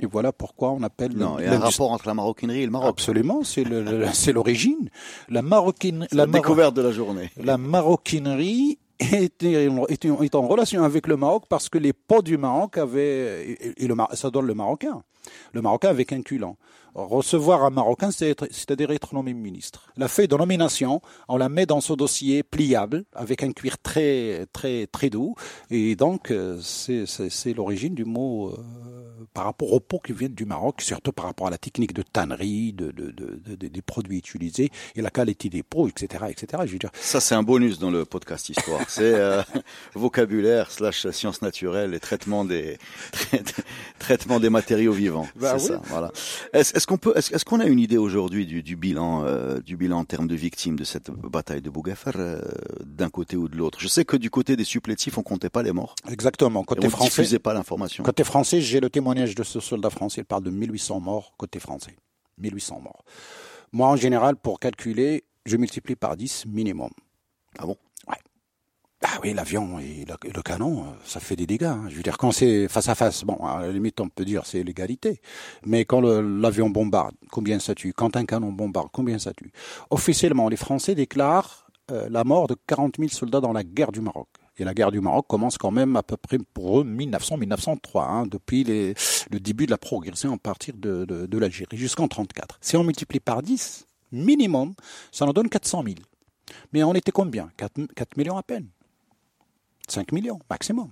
Et 0.00 0.06
voilà 0.06 0.32
pourquoi 0.32 0.70
on 0.70 0.82
appelle. 0.82 1.16
Non, 1.16 1.38
il 1.38 1.44
y 1.44 1.48
a 1.48 1.54
un 1.54 1.58
rapport 1.58 1.90
entre 1.90 2.06
la 2.06 2.14
maroquinerie 2.14 2.62
et 2.62 2.66
le 2.66 2.70
Maroc. 2.70 2.90
Absolument, 2.90 3.42
c'est 3.42 4.32
l'origine. 4.32 4.90
La 5.28 5.42
maroquinerie. 5.42 6.08
La 6.12 6.26
découverte 6.26 6.74
de 6.74 6.82
la 6.82 6.92
journée. 6.92 7.30
La 7.36 7.58
maroquinerie 7.58 8.78
est, 9.00 9.42
est, 9.42 10.34
en 10.34 10.46
relation 10.46 10.84
avec 10.84 11.06
le 11.06 11.16
Maroc 11.16 11.44
parce 11.48 11.68
que 11.68 11.78
les 11.78 11.92
pots 11.92 12.22
du 12.22 12.36
Maroc 12.36 12.78
avaient, 12.78 13.58
et, 13.76 13.86
le, 13.86 13.94
ça 14.14 14.30
donne 14.30 14.46
le 14.46 14.54
Marocain. 14.54 15.02
Le 15.52 15.62
Marocain 15.62 15.88
avec 15.88 16.12
un 16.12 16.22
culant. 16.22 16.56
Recevoir 17.06 17.64
un 17.64 17.70
Marocain, 17.70 18.10
c'est-à-dire 18.10 18.90
être 18.90 19.14
nommé 19.14 19.32
ministre. 19.32 19.92
La 19.96 20.08
feuille 20.08 20.26
de 20.26 20.36
nomination, 20.36 21.00
on 21.28 21.36
la 21.36 21.48
met 21.48 21.64
dans 21.64 21.80
ce 21.80 21.92
dossier 21.92 22.42
pliable, 22.42 23.04
avec 23.14 23.44
un 23.44 23.52
cuir 23.52 23.78
très, 23.78 24.46
très, 24.52 24.88
très 24.88 25.08
doux. 25.08 25.36
Et 25.70 25.94
donc, 25.94 26.32
euh, 26.32 26.58
c'est 26.60 27.52
l'origine 27.54 27.94
du 27.94 28.04
mot 28.04 28.48
euh, 28.48 28.56
par 29.32 29.44
rapport 29.44 29.72
aux 29.72 29.80
pots 29.80 30.00
qui 30.00 30.12
viennent 30.12 30.34
du 30.34 30.44
Maroc, 30.44 30.80
surtout 30.80 31.12
par 31.12 31.26
rapport 31.26 31.46
à 31.46 31.50
la 31.50 31.58
technique 31.58 31.92
de 31.92 32.02
tannerie, 32.02 32.72
de, 32.72 32.90
de, 32.90 33.12
de, 33.12 33.54
des 33.54 33.82
produits 33.82 34.18
utilisés 34.18 34.70
et 34.96 35.02
la 35.02 35.10
qualité 35.10 35.48
des 35.48 35.62
pots, 35.62 35.86
etc., 35.88 36.24
etc. 36.28 36.62
Je 36.66 36.72
veux 36.72 36.78
dire. 36.78 36.90
Ça, 36.94 37.20
c'est 37.20 37.36
un 37.36 37.44
bonus 37.44 37.78
dans 37.78 37.92
le 37.92 38.04
podcast 38.04 38.48
histoire. 38.48 38.80
c'est 38.88 39.14
euh, 39.14 39.42
vocabulaire 39.94 40.72
slash 40.72 41.06
sciences 41.10 41.42
naturelles 41.42 41.94
et 41.94 42.00
traitement 42.00 42.44
des 42.44 42.78
traitement 44.00 44.40
des 44.40 44.50
matériaux 44.50 44.92
vivants. 44.92 45.28
Bah, 45.36 45.54
oui. 45.54 45.60
ça. 45.60 45.80
Voilà. 45.84 46.10
Est-ce 46.52 46.87
qu'on 46.88 46.96
peut, 46.96 47.12
est-ce 47.16 47.44
qu'on 47.44 47.60
a 47.60 47.66
une 47.66 47.78
idée 47.78 47.98
aujourd'hui 47.98 48.46
du, 48.46 48.62
du, 48.62 48.74
bilan, 48.74 49.22
euh, 49.24 49.60
du 49.60 49.76
bilan 49.76 49.98
en 49.98 50.04
termes 50.04 50.26
de 50.26 50.34
victimes 50.34 50.76
de 50.76 50.84
cette 50.84 51.10
bataille 51.10 51.60
de 51.60 51.68
Bougafer 51.68 52.12
euh, 52.16 52.40
d'un 52.84 53.10
côté 53.10 53.36
ou 53.36 53.46
de 53.46 53.56
l'autre? 53.56 53.78
Je 53.78 53.88
sais 53.88 54.06
que 54.06 54.16
du 54.16 54.30
côté 54.30 54.56
des 54.56 54.64
supplétifs, 54.64 55.18
on 55.18 55.22
comptait 55.22 55.50
pas 55.50 55.62
les 55.62 55.72
morts. 55.72 55.94
Exactement. 56.10 56.64
Côté 56.64 56.86
on 56.86 56.90
français, 56.90 57.10
diffusait 57.10 57.38
pas 57.38 57.52
l'information. 57.52 58.02
Côté 58.02 58.24
français, 58.24 58.62
j'ai 58.62 58.80
le 58.80 58.88
témoignage 58.88 59.34
de 59.34 59.42
ce 59.42 59.60
soldat 59.60 59.90
français. 59.90 60.22
Il 60.22 60.24
parle 60.24 60.44
de 60.44 60.50
1800 60.50 61.00
morts 61.00 61.34
côté 61.36 61.60
français. 61.60 61.94
1800 62.38 62.80
morts. 62.80 63.04
Moi, 63.72 63.86
en 63.86 63.96
général, 63.96 64.36
pour 64.36 64.58
calculer, 64.58 65.24
je 65.44 65.58
multiplie 65.58 65.94
par 65.94 66.16
10 66.16 66.46
minimum. 66.46 66.90
Ah 67.58 67.66
bon? 67.66 67.76
Ah 69.04 69.18
oui, 69.22 69.32
l'avion 69.32 69.78
et 69.78 70.04
le, 70.06 70.42
canon, 70.42 70.86
ça 71.04 71.20
fait 71.20 71.36
des 71.36 71.46
dégâts. 71.46 71.64
Hein. 71.64 71.84
Je 71.88 71.94
veux 71.94 72.02
dire, 72.02 72.18
quand 72.18 72.32
c'est 72.32 72.66
face 72.66 72.88
à 72.88 72.96
face, 72.96 73.24
bon, 73.24 73.36
à 73.46 73.60
la 73.60 73.70
limite, 73.70 74.00
on 74.00 74.08
peut 74.08 74.24
dire 74.24 74.44
c'est 74.44 74.64
l'égalité. 74.64 75.20
Mais 75.64 75.84
quand 75.84 76.00
l'avion 76.00 76.68
bombarde, 76.68 77.14
combien 77.30 77.60
ça 77.60 77.76
tue? 77.76 77.92
Quand 77.92 78.16
un 78.16 78.24
canon 78.24 78.50
bombarde, 78.50 78.88
combien 78.92 79.18
ça 79.20 79.32
tue? 79.32 79.52
Officiellement, 79.90 80.48
les 80.48 80.56
Français 80.56 80.96
déclarent 80.96 81.68
euh, 81.92 82.08
la 82.10 82.24
mort 82.24 82.48
de 82.48 82.56
40 82.66 82.96
000 82.98 83.08
soldats 83.08 83.40
dans 83.40 83.52
la 83.52 83.62
guerre 83.62 83.92
du 83.92 84.00
Maroc. 84.00 84.28
Et 84.58 84.64
la 84.64 84.74
guerre 84.74 84.90
du 84.90 85.00
Maroc 85.00 85.26
commence 85.28 85.56
quand 85.56 85.70
même 85.70 85.94
à 85.94 86.02
peu 86.02 86.16
près 86.16 86.38
pour 86.38 86.80
eux 86.80 86.84
1900-1903, 86.84 88.02
hein, 88.02 88.26
depuis 88.26 88.64
le 88.64 88.94
début 89.38 89.66
de 89.66 89.70
la 89.70 89.78
progression 89.78 90.34
à 90.34 90.38
partir 90.38 90.74
de, 90.76 91.04
de, 91.04 91.38
l'Algérie 91.38 91.76
jusqu'en 91.76 92.08
34. 92.08 92.58
Si 92.60 92.76
on 92.76 92.82
multiplie 92.82 93.20
par 93.20 93.42
10, 93.42 93.86
minimum, 94.10 94.74
ça 95.12 95.24
nous 95.26 95.32
donne 95.32 95.48
400 95.48 95.84
000. 95.84 95.94
Mais 96.72 96.82
on 96.82 96.94
était 96.94 97.12
combien? 97.12 97.50
4, 97.56 97.94
4 97.94 98.16
millions 98.16 98.36
à 98.36 98.42
peine. 98.42 98.66
5 99.90 100.12
millions, 100.12 100.38
maximum. 100.50 100.90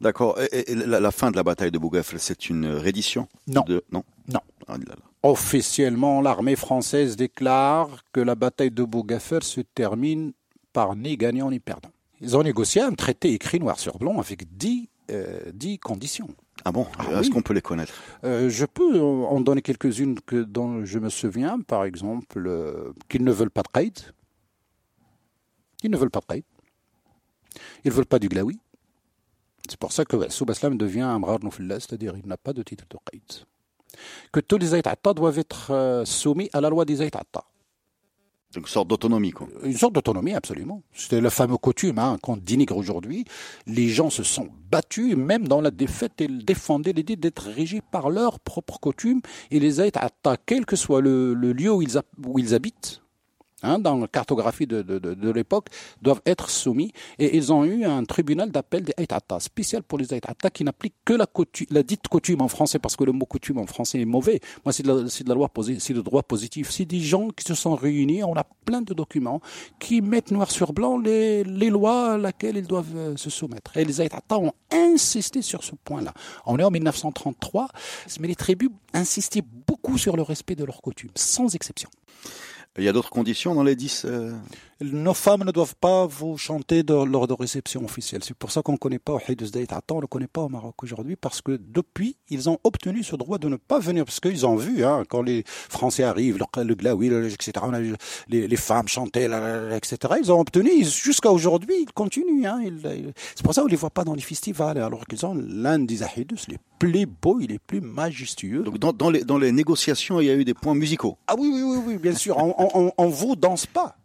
D'accord. 0.00 0.38
Et, 0.52 0.74
la, 0.74 1.10
fin 1.10 1.30
de 1.30 1.36
la 1.36 1.42
bataille 1.42 1.72
de 1.72 1.78
Bougafle, 1.78 2.18
c'est 2.18 2.48
une 2.48 2.66
reddition 2.66 3.28
Non. 3.46 3.64
De... 3.66 3.84
Non? 3.92 4.04
Non. 4.32 4.40
Ah, 4.68 4.76
Officiellement, 5.22 6.20
l'armée 6.20 6.54
française 6.54 7.16
déclare 7.16 8.04
que 8.12 8.20
la 8.20 8.34
bataille 8.36 8.70
de 8.70 8.84
Bougafle 8.84 9.42
se 9.42 9.60
termine 9.60 10.32
par 10.72 10.94
ni 10.94 11.16
gagnant 11.16 11.50
ni 11.50 11.58
perdant. 11.58 11.90
Ils 12.20 12.36
ont 12.36 12.42
négocié 12.42 12.80
un 12.80 12.92
traité 12.92 13.32
écrit 13.32 13.58
noir 13.58 13.78
sur 13.78 13.98
blanc 13.98 14.18
avec 14.20 14.56
10, 14.56 14.88
euh, 15.10 15.40
conditions. 15.82 16.28
Ah 16.64 16.72
bon? 16.72 16.86
Ah 16.98 17.20
Est-ce 17.20 17.30
qu'on 17.30 17.42
peut 17.42 17.54
les 17.54 17.60
connaître? 17.60 17.92
Euh, 18.24 18.48
Je 18.48 18.64
peux 18.66 19.00
en 19.00 19.40
donner 19.40 19.62
quelques-unes 19.62 20.20
que 20.20 20.42
dont 20.42 20.84
je 20.84 20.98
me 20.98 21.08
souviens. 21.08 21.60
Par 21.60 21.84
exemple, 21.84 22.44
euh, 22.46 22.92
qu'ils 23.08 23.24
ne 23.24 23.32
veulent 23.32 23.50
pas 23.50 23.62
de 23.62 23.68
raid. 23.74 23.98
Ils 25.82 25.90
ne 25.90 25.96
veulent 25.96 26.10
pas 26.10 26.20
de 26.20 26.26
raid. 26.28 26.44
Ils 27.84 27.90
ne 27.90 27.96
veulent 27.96 28.06
pas 28.06 28.18
du 28.18 28.28
glaoui. 28.28 28.58
C'est 29.68 29.78
pour 29.78 29.92
ça 29.92 30.04
que 30.04 30.30
Soubaslam 30.30 30.78
devient 30.78 31.02
un 31.02 31.20
brar 31.20 31.38
c'est-à-dire 31.52 32.14
il 32.16 32.26
n'a 32.26 32.36
pas 32.36 32.52
de 32.52 32.62
titre 32.62 32.84
de 32.88 32.96
qaïd. 33.10 33.22
Que 34.32 34.40
tous 34.40 34.58
les 34.58 34.74
Aïtata 34.74 35.12
doivent 35.12 35.38
être 35.38 35.70
euh, 35.70 36.04
soumis 36.04 36.48
à 36.52 36.60
la 36.60 36.70
loi 36.70 36.84
des 36.84 37.00
Aïtata. 37.00 37.44
Une 38.56 38.64
sorte 38.64 38.88
d'autonomie, 38.88 39.32
quoi. 39.32 39.46
Une 39.62 39.76
sorte 39.76 39.92
d'autonomie, 39.92 40.32
absolument. 40.32 40.82
C'était 40.94 41.20
le 41.20 41.28
fameux 41.28 41.58
coutume 41.58 41.98
hein, 41.98 42.16
qu'on 42.22 42.38
dénigre 42.38 42.78
aujourd'hui. 42.78 43.26
Les 43.66 43.88
gens 43.88 44.08
se 44.08 44.22
sont 44.22 44.48
battus, 44.70 45.16
même 45.16 45.46
dans 45.46 45.60
la 45.60 45.70
défaite, 45.70 46.12
ils 46.20 46.46
défendaient 46.46 46.94
l'idée 46.94 47.16
d'être 47.16 47.42
régis 47.50 47.82
par 47.90 48.08
leurs 48.08 48.40
propres 48.40 48.78
coutumes. 48.78 49.20
Et 49.50 49.60
les 49.60 49.80
Aïtata, 49.80 50.36
quel 50.46 50.64
que 50.64 50.76
soit 50.76 51.02
le, 51.02 51.34
lieu 51.34 51.70
où 51.70 51.82
ils 51.82 52.54
habitent, 52.54 53.02
Hein, 53.64 53.80
dans 53.80 53.96
la 53.96 54.06
cartographie 54.06 54.68
de, 54.68 54.82
de, 54.82 55.00
de, 55.00 55.30
l'époque, 55.30 55.66
doivent 56.00 56.22
être 56.24 56.48
soumis. 56.48 56.92
Et 57.18 57.36
ils 57.36 57.52
ont 57.52 57.64
eu 57.64 57.84
un 57.84 58.04
tribunal 58.04 58.52
d'appel 58.52 58.84
des 58.84 58.94
Aïtata, 58.96 59.40
spécial 59.40 59.82
pour 59.82 59.98
les 59.98 60.12
Aïtata, 60.14 60.48
qui 60.48 60.62
n'applique 60.62 60.94
que 61.04 61.12
la, 61.12 61.26
la 61.70 61.82
dite 61.82 62.06
coutume 62.06 62.40
en 62.40 62.46
français, 62.46 62.78
parce 62.78 62.94
que 62.94 63.02
le 63.02 63.10
mot 63.10 63.26
coutume 63.26 63.58
en 63.58 63.66
français 63.66 64.00
est 64.00 64.04
mauvais. 64.04 64.38
Moi, 64.64 64.72
c'est 64.72 64.84
de, 64.84 64.92
la, 64.92 65.02
de 65.02 65.28
la 65.28 65.34
loi 65.34 65.50
c'est 65.80 65.92
le 65.92 66.04
droit 66.04 66.22
positif. 66.22 66.70
C'est 66.70 66.84
des 66.84 67.00
gens 67.00 67.30
qui 67.30 67.44
se 67.44 67.54
sont 67.54 67.74
réunis, 67.74 68.22
on 68.22 68.36
a 68.36 68.44
plein 68.64 68.80
de 68.80 68.94
documents 68.94 69.40
qui 69.80 70.02
mettent 70.02 70.30
noir 70.30 70.52
sur 70.52 70.72
blanc 70.72 70.96
les, 70.96 71.42
les 71.42 71.70
lois 71.70 72.12
à 72.12 72.18
laquelle 72.18 72.58
ils 72.58 72.66
doivent 72.66 72.96
euh, 72.96 73.16
se 73.16 73.28
soumettre. 73.28 73.76
Et 73.76 73.84
les 73.84 74.00
Aïtata 74.00 74.38
ont 74.38 74.52
insisté 74.70 75.42
sur 75.42 75.64
ce 75.64 75.72
point-là. 75.84 76.14
On 76.46 76.58
est 76.58 76.64
en 76.64 76.70
1933, 76.70 77.68
mais 78.20 78.28
les 78.28 78.36
tribus 78.36 78.70
insistaient 78.94 79.42
beaucoup 79.66 79.98
sur 79.98 80.16
le 80.16 80.22
respect 80.22 80.54
de 80.54 80.64
leurs 80.64 80.80
coutumes, 80.80 81.10
sans 81.16 81.54
exception. 81.56 81.90
Il 82.78 82.84
y 82.84 82.88
a 82.88 82.92
d'autres 82.92 83.10
conditions 83.10 83.54
dans 83.54 83.64
les 83.64 83.74
10 83.74 84.04
euh, 84.04 84.32
Nos 84.80 85.14
femmes 85.14 85.42
ne 85.44 85.50
doivent 85.50 85.74
pas 85.74 86.06
vous 86.06 86.36
chanter 86.36 86.84
lors 86.84 87.26
de 87.26 87.34
réception 87.34 87.84
officielle. 87.84 88.22
C'est 88.22 88.36
pour 88.36 88.52
ça 88.52 88.62
qu'on 88.62 88.72
ne 88.72 88.76
connaît 88.76 89.00
pas 89.00 89.14
au 89.14 89.18
on 89.18 89.96
ne 89.96 90.00
le 90.00 90.06
connaît 90.06 90.28
pas 90.28 90.42
au 90.42 90.48
Maroc 90.48 90.80
aujourd'hui, 90.84 91.16
parce 91.16 91.42
que 91.42 91.58
depuis, 91.60 92.16
ils 92.30 92.48
ont 92.48 92.58
obtenu 92.62 93.02
ce 93.02 93.16
droit 93.16 93.38
de 93.38 93.48
ne 93.48 93.56
pas 93.56 93.80
venir, 93.80 94.04
parce 94.04 94.20
qu'ils 94.20 94.46
ont 94.46 94.54
vu, 94.54 94.84
hein, 94.84 95.02
quand 95.08 95.22
les 95.22 95.42
Français 95.46 96.04
arrivent, 96.04 96.38
le, 96.56 96.74
glaoui, 96.74 97.08
etc., 97.08 97.52
les, 98.28 98.46
les, 98.46 98.56
femmes 98.56 98.86
chantaient, 98.86 99.28
etc., 99.76 100.14
ils 100.20 100.30
ont 100.30 100.40
obtenu, 100.40 100.84
jusqu'à 100.84 101.32
aujourd'hui, 101.32 101.74
ils 101.80 101.92
continuent. 101.92 102.46
Hein, 102.46 102.60
c'est 103.34 103.42
pour 103.42 103.54
ça 103.54 103.62
qu'on 103.62 103.66
ne 103.66 103.72
les 103.72 103.76
voit 103.76 103.90
pas 103.90 104.04
dans 104.04 104.14
les 104.14 104.22
festivals, 104.22 104.78
alors 104.78 105.04
qu'ils 105.06 105.26
ont 105.26 105.34
l'un 105.34 105.80
des 105.80 106.04
ahidus 106.04 106.46
les 106.46 106.58
plus 106.78 107.06
beaux, 107.06 107.40
il 107.40 107.52
est 107.52 107.58
plus 107.58 107.80
majestueux. 107.80 108.62
Donc 108.62 108.78
dans, 108.78 108.92
dans, 108.92 109.10
les, 109.10 109.24
dans 109.24 109.38
les 109.38 109.52
négociations, 109.52 110.20
il 110.20 110.26
y 110.26 110.30
a 110.30 110.34
eu 110.34 110.44
des 110.44 110.54
points 110.54 110.74
musicaux. 110.74 111.18
Ah 111.26 111.34
oui, 111.38 111.50
oui, 111.52 111.62
oui, 111.62 111.82
oui 111.86 111.96
bien 111.98 112.14
sûr. 112.14 112.36
on, 112.38 112.54
on, 112.58 112.92
on, 112.96 113.08
vous 113.08 113.36
danse 113.36 113.66
pas. 113.66 113.96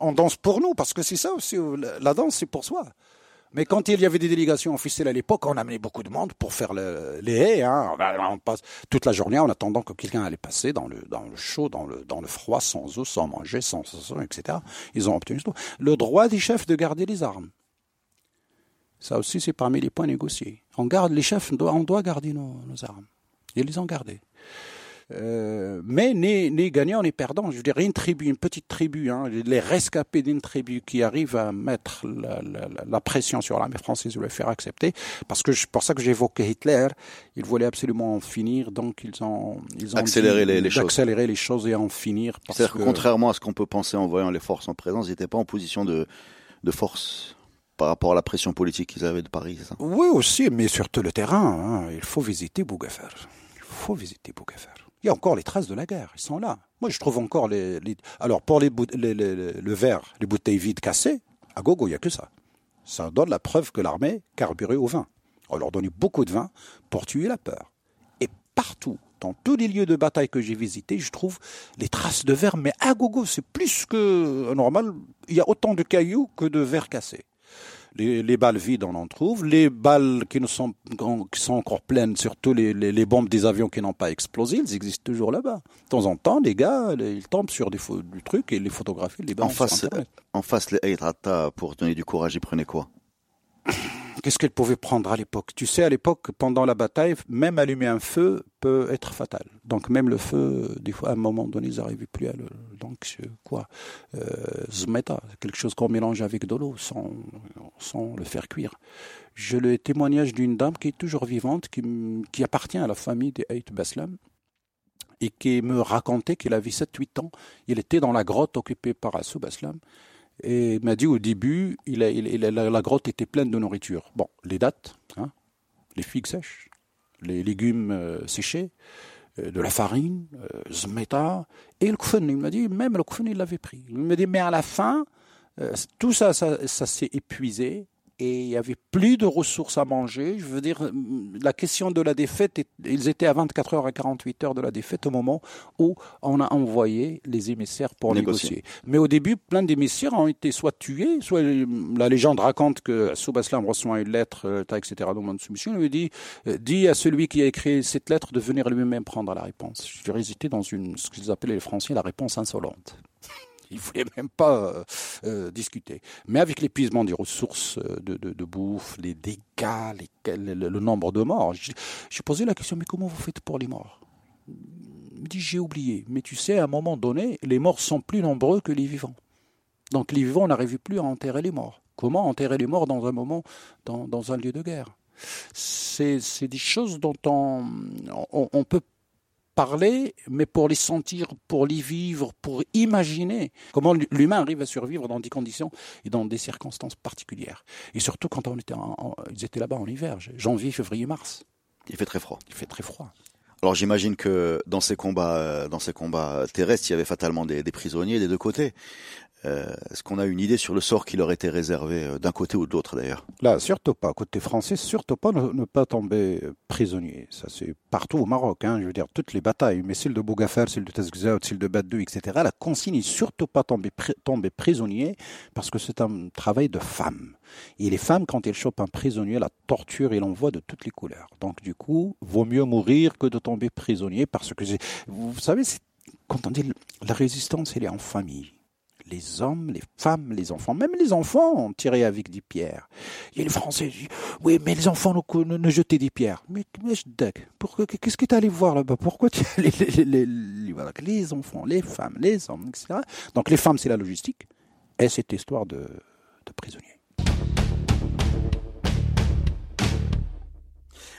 On 0.00 0.12
danse 0.12 0.36
pour 0.36 0.60
nous, 0.60 0.74
parce 0.74 0.92
que 0.92 1.02
c'est 1.02 1.16
ça 1.16 1.32
aussi. 1.32 1.56
La 2.00 2.14
danse, 2.14 2.36
c'est 2.36 2.46
pour 2.46 2.64
soi. 2.64 2.84
Mais 3.54 3.64
quand 3.64 3.88
il 3.88 4.00
y 4.00 4.06
avait 4.06 4.18
des 4.18 4.28
délégations 4.28 4.74
officielles 4.74 5.08
à 5.08 5.12
l'époque, 5.12 5.46
on 5.46 5.56
amenait 5.56 5.78
beaucoup 5.78 6.02
de 6.02 6.10
monde 6.10 6.34
pour 6.34 6.52
faire 6.52 6.74
les 6.74 7.32
haies. 7.32 7.62
Hein. 7.62 7.92
On 8.30 8.38
passe 8.38 8.60
toute 8.90 9.06
la 9.06 9.12
journée 9.12 9.38
en 9.38 9.48
attendant 9.48 9.82
que 9.82 9.94
quelqu'un 9.94 10.22
allait 10.22 10.36
passer 10.36 10.72
dans 10.72 10.86
le, 10.86 10.98
dans 11.08 11.22
le 11.22 11.34
chaud, 11.36 11.68
dans 11.68 11.86
le, 11.86 12.04
dans 12.06 12.20
le 12.20 12.26
froid, 12.26 12.60
sans 12.60 12.98
eau, 12.98 13.04
sans 13.04 13.26
manger, 13.26 13.60
sans, 13.60 13.84
sans 13.84 14.20
etc. 14.20 14.58
Ils 14.94 15.08
ont 15.08 15.16
obtenu 15.16 15.40
le 15.78 15.96
droit 15.96 16.28
des 16.28 16.38
chefs 16.38 16.66
de 16.66 16.76
garder 16.76 17.06
les 17.06 17.22
armes. 17.22 17.48
Ça 19.00 19.18
aussi, 19.18 19.40
c'est 19.40 19.52
parmi 19.52 19.80
les 19.80 19.90
points 19.90 20.06
négociés. 20.06 20.62
On 20.76 20.86
garde, 20.86 21.12
les 21.12 21.22
chefs, 21.22 21.52
on 21.52 21.84
doit 21.84 22.02
garder 22.02 22.32
nos, 22.32 22.60
armes. 22.82 23.06
Ils 23.54 23.64
les 23.64 23.78
ont 23.78 23.86
gardées. 23.86 24.20
Euh, 25.10 25.80
mais 25.84 26.12
ni, 26.12 26.50
ni 26.50 26.70
gagnant 26.70 27.02
ni 27.02 27.12
perdant. 27.12 27.50
Je 27.50 27.56
veux 27.56 27.62
dire, 27.62 27.78
une 27.78 27.94
tribu, 27.94 28.26
une 28.26 28.36
petite 28.36 28.68
tribu, 28.68 29.10
hein, 29.10 29.28
les 29.28 29.58
rescapés 29.60 30.22
d'une 30.22 30.42
tribu 30.42 30.82
qui 30.84 31.02
arrive 31.02 31.34
à 31.34 31.50
mettre 31.50 32.06
la, 32.06 32.42
la, 32.42 32.68
la 32.86 33.00
pression 33.00 33.40
sur 33.40 33.58
l'armée 33.58 33.78
française 33.78 34.14
ou 34.18 34.20
le 34.20 34.28
faire 34.28 34.48
accepter, 34.48 34.92
parce 35.26 35.42
que 35.42 35.52
c'est 35.52 35.70
pour 35.70 35.82
ça 35.82 35.94
que 35.94 36.02
j'évoquais 36.02 36.50
Hitler, 36.50 36.88
il 37.36 37.44
voulait 37.46 37.64
absolument 37.64 38.16
en 38.16 38.20
finir, 38.20 38.70
donc 38.70 39.00
ils 39.02 39.24
ont, 39.24 39.62
ils 39.80 39.94
ont 39.94 39.98
accéléré 39.98 40.44
les, 40.44 40.60
les 40.60 40.68
choses. 40.68 40.84
accélérer 40.84 41.26
les 41.26 41.36
choses 41.36 41.66
et 41.66 41.74
en 41.74 41.88
finir. 41.88 42.38
C'est-à-dire 42.50 42.74
que... 42.74 42.82
contrairement 42.82 43.30
à 43.30 43.32
ce 43.32 43.40
qu'on 43.40 43.54
peut 43.54 43.64
penser 43.64 43.96
en 43.96 44.08
voyant 44.08 44.30
les 44.30 44.40
forces 44.40 44.68
en 44.68 44.74
présence, 44.74 45.06
ils 45.06 45.10
n'étaient 45.10 45.26
pas 45.26 45.38
en 45.38 45.46
position 45.46 45.86
de, 45.86 46.06
de 46.64 46.70
force 46.70 47.34
par 47.78 47.88
rapport 47.88 48.12
à 48.12 48.14
la 48.14 48.22
pression 48.22 48.52
politique 48.52 48.90
qu'ils 48.90 49.06
avaient 49.06 49.22
de 49.22 49.28
Paris, 49.30 49.58
ça? 49.66 49.76
Oui, 49.78 50.08
aussi, 50.08 50.50
mais 50.50 50.68
surtout 50.68 51.00
le 51.00 51.12
terrain. 51.12 51.86
Hein. 51.86 51.90
Il 51.92 52.04
faut 52.04 52.20
visiter 52.20 52.64
Bougafer. 52.64 53.08
Il 53.56 53.62
faut 53.62 53.94
visiter 53.94 54.32
Bougafer. 54.36 54.68
Il 55.02 55.06
y 55.06 55.10
a 55.10 55.12
encore 55.12 55.36
les 55.36 55.44
traces 55.44 55.68
de 55.68 55.74
la 55.74 55.86
guerre, 55.86 56.12
ils 56.16 56.20
sont 56.20 56.38
là. 56.38 56.58
Moi, 56.80 56.90
je 56.90 56.98
trouve 56.98 57.18
encore 57.18 57.46
les... 57.46 57.78
Alors, 58.18 58.42
pour 58.42 58.58
les, 58.58 58.70
les, 58.94 59.14
le 59.14 59.74
verre, 59.74 60.02
les 60.20 60.26
bouteilles 60.26 60.58
vides 60.58 60.80
cassées, 60.80 61.20
à 61.54 61.62
gogo, 61.62 61.86
il 61.86 61.90
n'y 61.90 61.94
a 61.94 61.98
que 61.98 62.10
ça. 62.10 62.30
Ça 62.84 63.10
donne 63.10 63.30
la 63.30 63.38
preuve 63.38 63.70
que 63.70 63.80
l'armée 63.80 64.22
carburait 64.34 64.74
au 64.74 64.86
vin. 64.86 65.06
On 65.48 65.56
leur 65.56 65.70
donnait 65.70 65.90
beaucoup 65.96 66.24
de 66.24 66.32
vin 66.32 66.50
pour 66.90 67.06
tuer 67.06 67.28
la 67.28 67.38
peur. 67.38 67.70
Et 68.20 68.28
partout, 68.56 68.98
dans 69.20 69.34
tous 69.44 69.54
les 69.54 69.68
lieux 69.68 69.86
de 69.86 69.94
bataille 69.94 70.28
que 70.28 70.40
j'ai 70.40 70.56
visités, 70.56 70.98
je 70.98 71.10
trouve 71.12 71.38
les 71.76 71.88
traces 71.88 72.24
de 72.24 72.32
verre, 72.32 72.56
mais 72.56 72.72
à 72.80 72.94
gogo, 72.94 73.24
c'est 73.24 73.44
plus 73.44 73.86
que 73.86 74.52
normal. 74.54 74.92
Il 75.28 75.36
y 75.36 75.40
a 75.40 75.48
autant 75.48 75.74
de 75.74 75.84
cailloux 75.84 76.28
que 76.36 76.44
de 76.44 76.58
verre 76.58 76.88
cassés. 76.88 77.24
Les, 77.96 78.36
balles 78.36 78.58
vides, 78.58 78.84
on 78.84 78.94
en 78.94 79.06
trouve. 79.06 79.44
Les 79.44 79.70
balles 79.70 80.24
qui, 80.28 80.40
nous 80.40 80.46
sont, 80.46 80.74
qui 81.32 81.40
sont 81.40 81.54
encore 81.54 81.80
pleines, 81.80 82.16
surtout 82.16 82.54
les, 82.54 82.72
les, 82.72 83.06
bombes 83.06 83.28
des 83.28 83.44
avions 83.44 83.68
qui 83.68 83.80
n'ont 83.82 83.92
pas 83.92 84.10
explosé, 84.10 84.58
elles 84.58 84.74
existent 84.74 85.02
toujours 85.04 85.32
là-bas. 85.32 85.56
De 85.84 85.88
temps 85.88 86.06
en 86.06 86.16
temps, 86.16 86.40
les 86.40 86.54
gars, 86.54 86.94
ils 86.98 87.26
tombent 87.28 87.50
sur 87.50 87.70
des 87.70 87.78
du 88.12 88.22
truc 88.22 88.52
et 88.52 88.58
les 88.58 88.70
photographient, 88.70 89.22
les 89.22 89.34
en 89.40 89.48
face, 89.48 89.86
en 90.32 90.42
face, 90.42 90.70
les 90.70 90.96
pour 91.56 91.74
donner 91.74 91.94
du 91.94 92.04
courage, 92.04 92.34
ils 92.34 92.40
prenaient 92.40 92.64
quoi? 92.64 92.88
Qu'est-ce 94.22 94.38
qu'elle 94.38 94.50
pouvait 94.50 94.76
prendre 94.76 95.12
à 95.12 95.16
l'époque? 95.16 95.50
Tu 95.54 95.66
sais, 95.66 95.82
à 95.82 95.88
l'époque, 95.88 96.30
pendant 96.36 96.64
la 96.64 96.74
bataille, 96.74 97.14
même 97.28 97.58
allumer 97.58 97.86
un 97.86 98.00
feu 98.00 98.44
peut 98.60 98.88
être 98.90 99.14
fatal. 99.14 99.44
Donc 99.64 99.88
même 99.88 100.08
le 100.08 100.16
feu, 100.16 100.74
des 100.80 100.92
fois, 100.92 101.10
à 101.10 101.12
un 101.12 101.16
moment 101.16 101.46
donné, 101.46 101.68
ils 101.68 101.76
n'arrivaient 101.76 102.06
plus 102.06 102.26
à 102.28 102.32
le... 102.32 102.46
Donc 102.78 103.18
quoi 103.44 103.68
euh, 104.14 104.24
Zmeta, 104.70 105.20
quelque 105.40 105.56
chose 105.56 105.74
qu'on 105.74 105.88
mélange 105.88 106.22
avec 106.22 106.46
de 106.46 106.56
l'eau 106.56 106.74
sans, 106.76 107.12
sans 107.78 108.16
le 108.16 108.24
faire 108.24 108.48
cuire. 108.48 108.74
J'ai 109.34 109.60
le 109.60 109.78
témoignage 109.78 110.32
d'une 110.32 110.56
dame 110.56 110.76
qui 110.76 110.88
est 110.88 110.98
toujours 110.98 111.24
vivante, 111.24 111.68
qui, 111.68 111.82
qui 112.32 112.42
appartient 112.42 112.78
à 112.78 112.86
la 112.86 112.94
famille 112.94 113.32
des 113.32 113.46
Haït 113.48 113.72
Baslam, 113.72 114.16
et 115.20 115.30
qui 115.30 115.62
me 115.62 115.80
racontait 115.80 116.36
qu'il 116.36 116.54
avait 116.54 116.70
7-8 116.70 117.20
ans. 117.20 117.30
Il 117.66 117.78
était 117.78 118.00
dans 118.00 118.12
la 118.12 118.24
grotte 118.24 118.56
occupée 118.56 118.94
par 118.94 119.16
Assou 119.16 119.38
Baslam 119.38 119.78
et 120.42 120.74
il 120.74 120.84
m'a 120.84 120.96
dit 120.96 121.06
au 121.06 121.18
début, 121.18 121.76
la, 121.86 122.82
grotte 122.82 123.08
était 123.08 123.26
pleine 123.26 123.50
de 123.50 123.58
nourriture. 123.58 124.12
Bon, 124.14 124.28
les 124.44 124.58
dates, 124.58 124.96
hein, 125.16 125.32
les 125.96 126.02
figues 126.02 126.26
sèches, 126.26 126.68
les 127.22 127.42
légumes 127.42 127.90
euh, 127.90 128.26
séchés, 128.26 128.70
euh, 129.38 129.50
de 129.50 129.60
la 129.60 129.70
farine, 129.70 130.26
euh, 130.34 130.62
zmeta, 130.70 131.46
et 131.80 131.90
le 131.90 131.96
kfen. 131.96 132.28
Il 132.28 132.36
m'a 132.36 132.50
dit, 132.50 132.68
même 132.68 132.96
le 132.96 133.02
kfen, 133.02 133.26
il 133.26 133.36
l'avait 133.36 133.58
pris. 133.58 133.84
Il 133.88 133.98
m'a 133.98 134.16
dit, 134.16 134.26
mais 134.26 134.38
à 134.38 134.50
la 134.50 134.62
fin, 134.62 135.04
tout 135.98 136.12
ça, 136.12 136.32
ça 136.32 136.86
s'est 136.86 137.10
épuisé 137.12 137.88
et 138.18 138.40
il 138.40 138.48
y 138.48 138.56
avait 138.56 138.76
plus 138.90 139.16
de 139.16 139.26
ressources 139.26 139.78
à 139.78 139.84
manger. 139.84 140.38
Je 140.38 140.44
veux 140.44 140.60
dire, 140.60 140.90
la 141.42 141.52
question 141.52 141.90
de 141.90 142.00
la 142.00 142.14
défaite, 142.14 142.60
ils 142.84 143.08
étaient 143.08 143.26
à 143.26 143.32
24 143.32 143.74
heures 143.74 143.86
à 143.86 143.92
48 143.92 144.44
heures 144.44 144.54
de 144.54 144.60
la 144.60 144.70
défaite 144.70 145.06
au 145.06 145.10
moment 145.10 145.40
où 145.78 145.94
on 146.22 146.40
a 146.40 146.52
envoyé 146.52 147.20
les 147.24 147.50
émissaires 147.50 147.94
pour 147.94 148.14
négocier. 148.14 148.64
Mais 148.86 148.98
au 148.98 149.08
début, 149.08 149.36
plein 149.36 149.62
d'émissaires 149.62 150.14
ont 150.14 150.26
été 150.26 150.50
soit 150.52 150.76
tués, 150.76 151.20
soit 151.20 151.42
la 151.42 152.08
légende 152.08 152.40
raconte 152.40 152.80
que 152.80 153.14
Soubaslam 153.14 153.64
reçoit 153.66 154.00
une 154.00 154.10
lettre, 154.10 154.64
etc. 154.76 155.10
dans 155.14 155.34
de 155.34 155.40
soumission, 155.40 155.74
il 155.74 155.80
lui 155.80 155.90
dit, 155.90 156.10
euh, 156.46 156.58
dit 156.58 156.88
à 156.88 156.94
celui 156.94 157.28
qui 157.28 157.42
a 157.42 157.46
écrit 157.46 157.82
cette 157.82 158.10
lettre 158.10 158.32
de 158.32 158.40
venir 158.40 158.68
lui-même 158.68 159.04
prendre 159.04 159.34
la 159.34 159.42
réponse. 159.42 159.86
Je 159.86 160.02
dirais, 160.02 160.22
ils 160.22 160.48
dans 160.48 160.62
une, 160.62 160.96
ce 160.96 161.10
qu'ils 161.10 161.30
appelaient 161.30 161.54
les 161.54 161.60
Français 161.60 161.94
la 161.94 162.02
réponse 162.02 162.38
insolente. 162.38 162.96
Il 163.70 163.78
voulait 163.78 164.04
même 164.16 164.28
pas 164.28 164.56
euh, 164.56 164.84
euh, 165.24 165.50
discuter. 165.50 166.00
Mais 166.26 166.40
avec 166.40 166.60
l'épuisement 166.60 167.04
des 167.04 167.12
ressources 167.12 167.78
euh, 167.78 167.98
de, 168.00 168.44
bouffe, 168.44 168.96
les 168.98 169.14
dégâts, 169.14 169.94
le, 170.26 170.68
nombre 170.80 171.12
de 171.12 171.22
morts, 171.22 171.54
j'ai 171.54 172.22
posé 172.24 172.44
la 172.44 172.54
question, 172.54 172.76
mais 172.76 172.84
comment 172.84 173.06
vous 173.06 173.22
faites 173.22 173.40
pour 173.40 173.58
les 173.58 173.66
morts? 173.66 174.00
Il 174.48 175.22
me 175.22 175.26
dit, 175.26 175.40
j'ai 175.40 175.58
oublié. 175.58 176.04
Mais 176.08 176.22
tu 176.22 176.36
sais, 176.36 176.58
à 176.58 176.64
un 176.64 176.68
moment 176.68 176.96
donné, 176.96 177.38
les 177.42 177.58
morts 177.58 177.80
sont 177.80 178.00
plus 178.00 178.22
nombreux 178.22 178.60
que 178.60 178.72
les 178.72 178.86
vivants. 178.86 179.14
Donc 179.90 180.12
les 180.12 180.22
vivants 180.22 180.46
n'arrivent 180.46 180.78
plus 180.78 180.98
à 180.98 181.02
enterrer 181.02 181.42
les 181.42 181.50
morts. 181.50 181.82
Comment 181.96 182.28
enterrer 182.28 182.58
les 182.58 182.66
morts 182.66 182.86
dans 182.86 183.06
un 183.06 183.12
moment, 183.12 183.42
dans, 183.84 184.32
un 184.32 184.36
lieu 184.36 184.52
de 184.52 184.62
guerre? 184.62 184.96
C'est 185.52 186.46
des 186.46 186.58
choses 186.58 187.00
dont 187.00 187.14
on, 187.26 187.64
on 188.30 188.64
peut 188.64 188.82
parler, 189.58 190.14
mais 190.30 190.46
pour 190.46 190.68
les 190.68 190.76
sentir, 190.76 191.26
pour 191.48 191.66
les 191.66 191.80
vivre, 191.80 192.32
pour 192.42 192.62
imaginer 192.74 193.50
comment 193.72 193.92
l'humain 194.12 194.40
arrive 194.42 194.62
à 194.62 194.66
survivre 194.66 195.08
dans 195.08 195.18
des 195.18 195.30
conditions 195.30 195.72
et 196.04 196.10
dans 196.10 196.24
des 196.24 196.38
circonstances 196.38 196.94
particulières. 196.94 197.64
Et 197.92 197.98
surtout 197.98 198.28
quand 198.28 198.46
on 198.46 198.56
était 198.56 198.74
ils 199.34 199.44
étaient 199.44 199.58
là-bas 199.58 199.74
en 199.74 199.86
hiver, 199.88 200.18
janvier, 200.36 200.70
février, 200.70 201.06
mars. 201.06 201.42
Il 201.88 201.96
fait 201.96 202.04
très 202.04 202.20
froid. 202.20 202.38
Il 202.46 202.54
fait 202.54 202.66
très 202.66 202.84
froid. 202.84 203.12
Alors 203.60 203.74
j'imagine 203.74 204.14
que 204.14 204.62
dans 204.68 204.80
ces 204.80 204.94
combats, 204.94 205.66
dans 205.66 205.80
ces 205.80 205.92
combats 205.92 206.46
terrestres, 206.52 206.88
il 206.88 206.92
y 206.92 206.94
avait 206.94 207.04
fatalement 207.04 207.44
des, 207.44 207.64
des 207.64 207.72
prisonniers 207.72 208.20
des 208.20 208.28
deux 208.28 208.38
côtés. 208.38 208.72
Euh, 209.44 209.72
est-ce 209.90 210.02
qu'on 210.02 210.18
a 210.18 210.26
une 210.26 210.40
idée 210.40 210.56
sur 210.56 210.74
le 210.74 210.80
sort 210.80 211.04
qui 211.04 211.16
leur 211.16 211.30
était 211.30 211.48
réservé 211.48 212.04
euh, 212.04 212.18
d'un 212.18 212.32
côté 212.32 212.56
ou 212.56 212.66
de 212.66 212.72
l'autre 212.72 212.96
d'ailleurs? 212.96 213.24
Là, 213.40 213.58
surtout 213.60 213.94
pas. 213.94 214.12
Côté 214.12 214.40
français, 214.40 214.74
surtout 214.74 215.16
pas 215.16 215.30
ne, 215.30 215.64
pas 215.64 215.86
tomber 215.86 216.40
prisonnier. 216.66 217.28
Ça, 217.30 217.46
c'est 217.48 217.74
partout 217.90 218.18
au 218.18 218.26
Maroc. 218.26 218.64
Hein, 218.64 218.80
je 218.80 218.86
veux 218.86 218.92
dire, 218.92 219.06
toutes 219.14 219.32
les 219.32 219.40
batailles, 219.40 219.82
mais 219.84 219.94
celle 219.94 220.12
de 220.12 220.20
Bougafer, 220.20 220.64
celle 220.66 220.84
de 220.84 220.90
Tazgzaout, 220.90 221.38
celle 221.42 221.58
de 221.58 221.68
Badou, 221.68 222.00
etc. 222.00 222.20
La 222.42 222.50
consigne 222.50 222.96
est 222.96 223.02
surtout 223.02 223.46
pas 223.46 223.62
tomber, 223.62 223.90
tomber 224.24 224.50
prisonnier 224.50 225.16
parce 225.54 225.70
que 225.70 225.78
c'est 225.78 226.00
un 226.00 226.28
travail 226.34 226.68
de 226.68 226.80
femme. 226.80 227.36
Et 227.78 227.90
les 227.90 227.98
femmes, 227.98 228.26
quand 228.26 228.46
elles 228.46 228.54
chopent 228.54 228.80
un 228.80 228.86
prisonnier, 228.86 229.38
la 229.38 229.50
torture 229.68 230.12
et 230.12 230.20
l'envoient 230.20 230.50
de 230.50 230.60
toutes 230.60 230.84
les 230.84 230.90
couleurs. 230.90 231.28
Donc, 231.40 231.62
du 231.62 231.74
coup, 231.74 232.16
vaut 232.20 232.44
mieux 232.44 232.64
mourir 232.64 233.16
que 233.16 233.28
de 233.28 233.38
tomber 233.38 233.70
prisonnier 233.70 234.26
parce 234.26 234.52
que, 234.52 234.64
vous 235.06 235.38
savez, 235.38 235.62
quand 236.26 236.46
on 236.46 236.50
dit 236.50 236.70
la 237.06 237.14
résistance, 237.14 237.76
elle 237.76 237.84
est 237.84 237.88
en 237.88 237.98
famille 237.98 238.57
les 239.10 239.42
hommes, 239.42 239.70
les 239.70 239.82
femmes, 239.96 240.32
les 240.32 240.52
enfants, 240.52 240.74
même 240.74 240.90
les 240.98 241.12
enfants 241.12 241.54
ont 241.56 241.72
tiré 241.72 242.04
avec 242.04 242.30
des 242.30 242.40
pierres. 242.40 242.88
A 243.36 243.42
les 243.42 243.48
Français 243.48 243.88
disent, 243.88 244.08
oui, 244.42 244.58
mais 244.64 244.74
les 244.74 244.88
enfants 244.88 245.14
ne, 245.14 245.70
jetaient 245.70 245.98
des 245.98 246.10
pierres. 246.10 246.42
Mais, 246.48 246.64
mais 246.84 246.94
pourquoi, 247.58 247.86
qu'est-ce 247.86 248.16
que 248.16 248.26
tu 248.26 248.34
allé 248.34 248.48
voir 248.48 248.74
là-bas? 248.74 248.96
Pourquoi 248.96 249.30
tu 249.30 249.42
es 249.42 249.46
allé 249.58 249.70
les, 250.04 250.04
les, 250.04 250.84
les, 251.02 251.32
enfants, 251.32 251.64
les 251.64 251.82
femmes, 251.82 252.16
les 252.18 252.50
hommes, 252.50 252.66
etc. 252.68 253.00
Donc 253.34 253.50
les 253.50 253.56
femmes, 253.56 253.78
c'est 253.78 253.88
la 253.88 253.96
logistique. 253.96 254.46
Et 254.98 255.08
cette 255.08 255.32
histoire 255.32 255.64
de, 255.64 255.76
de 255.78 256.52
prisonniers. 256.56 256.97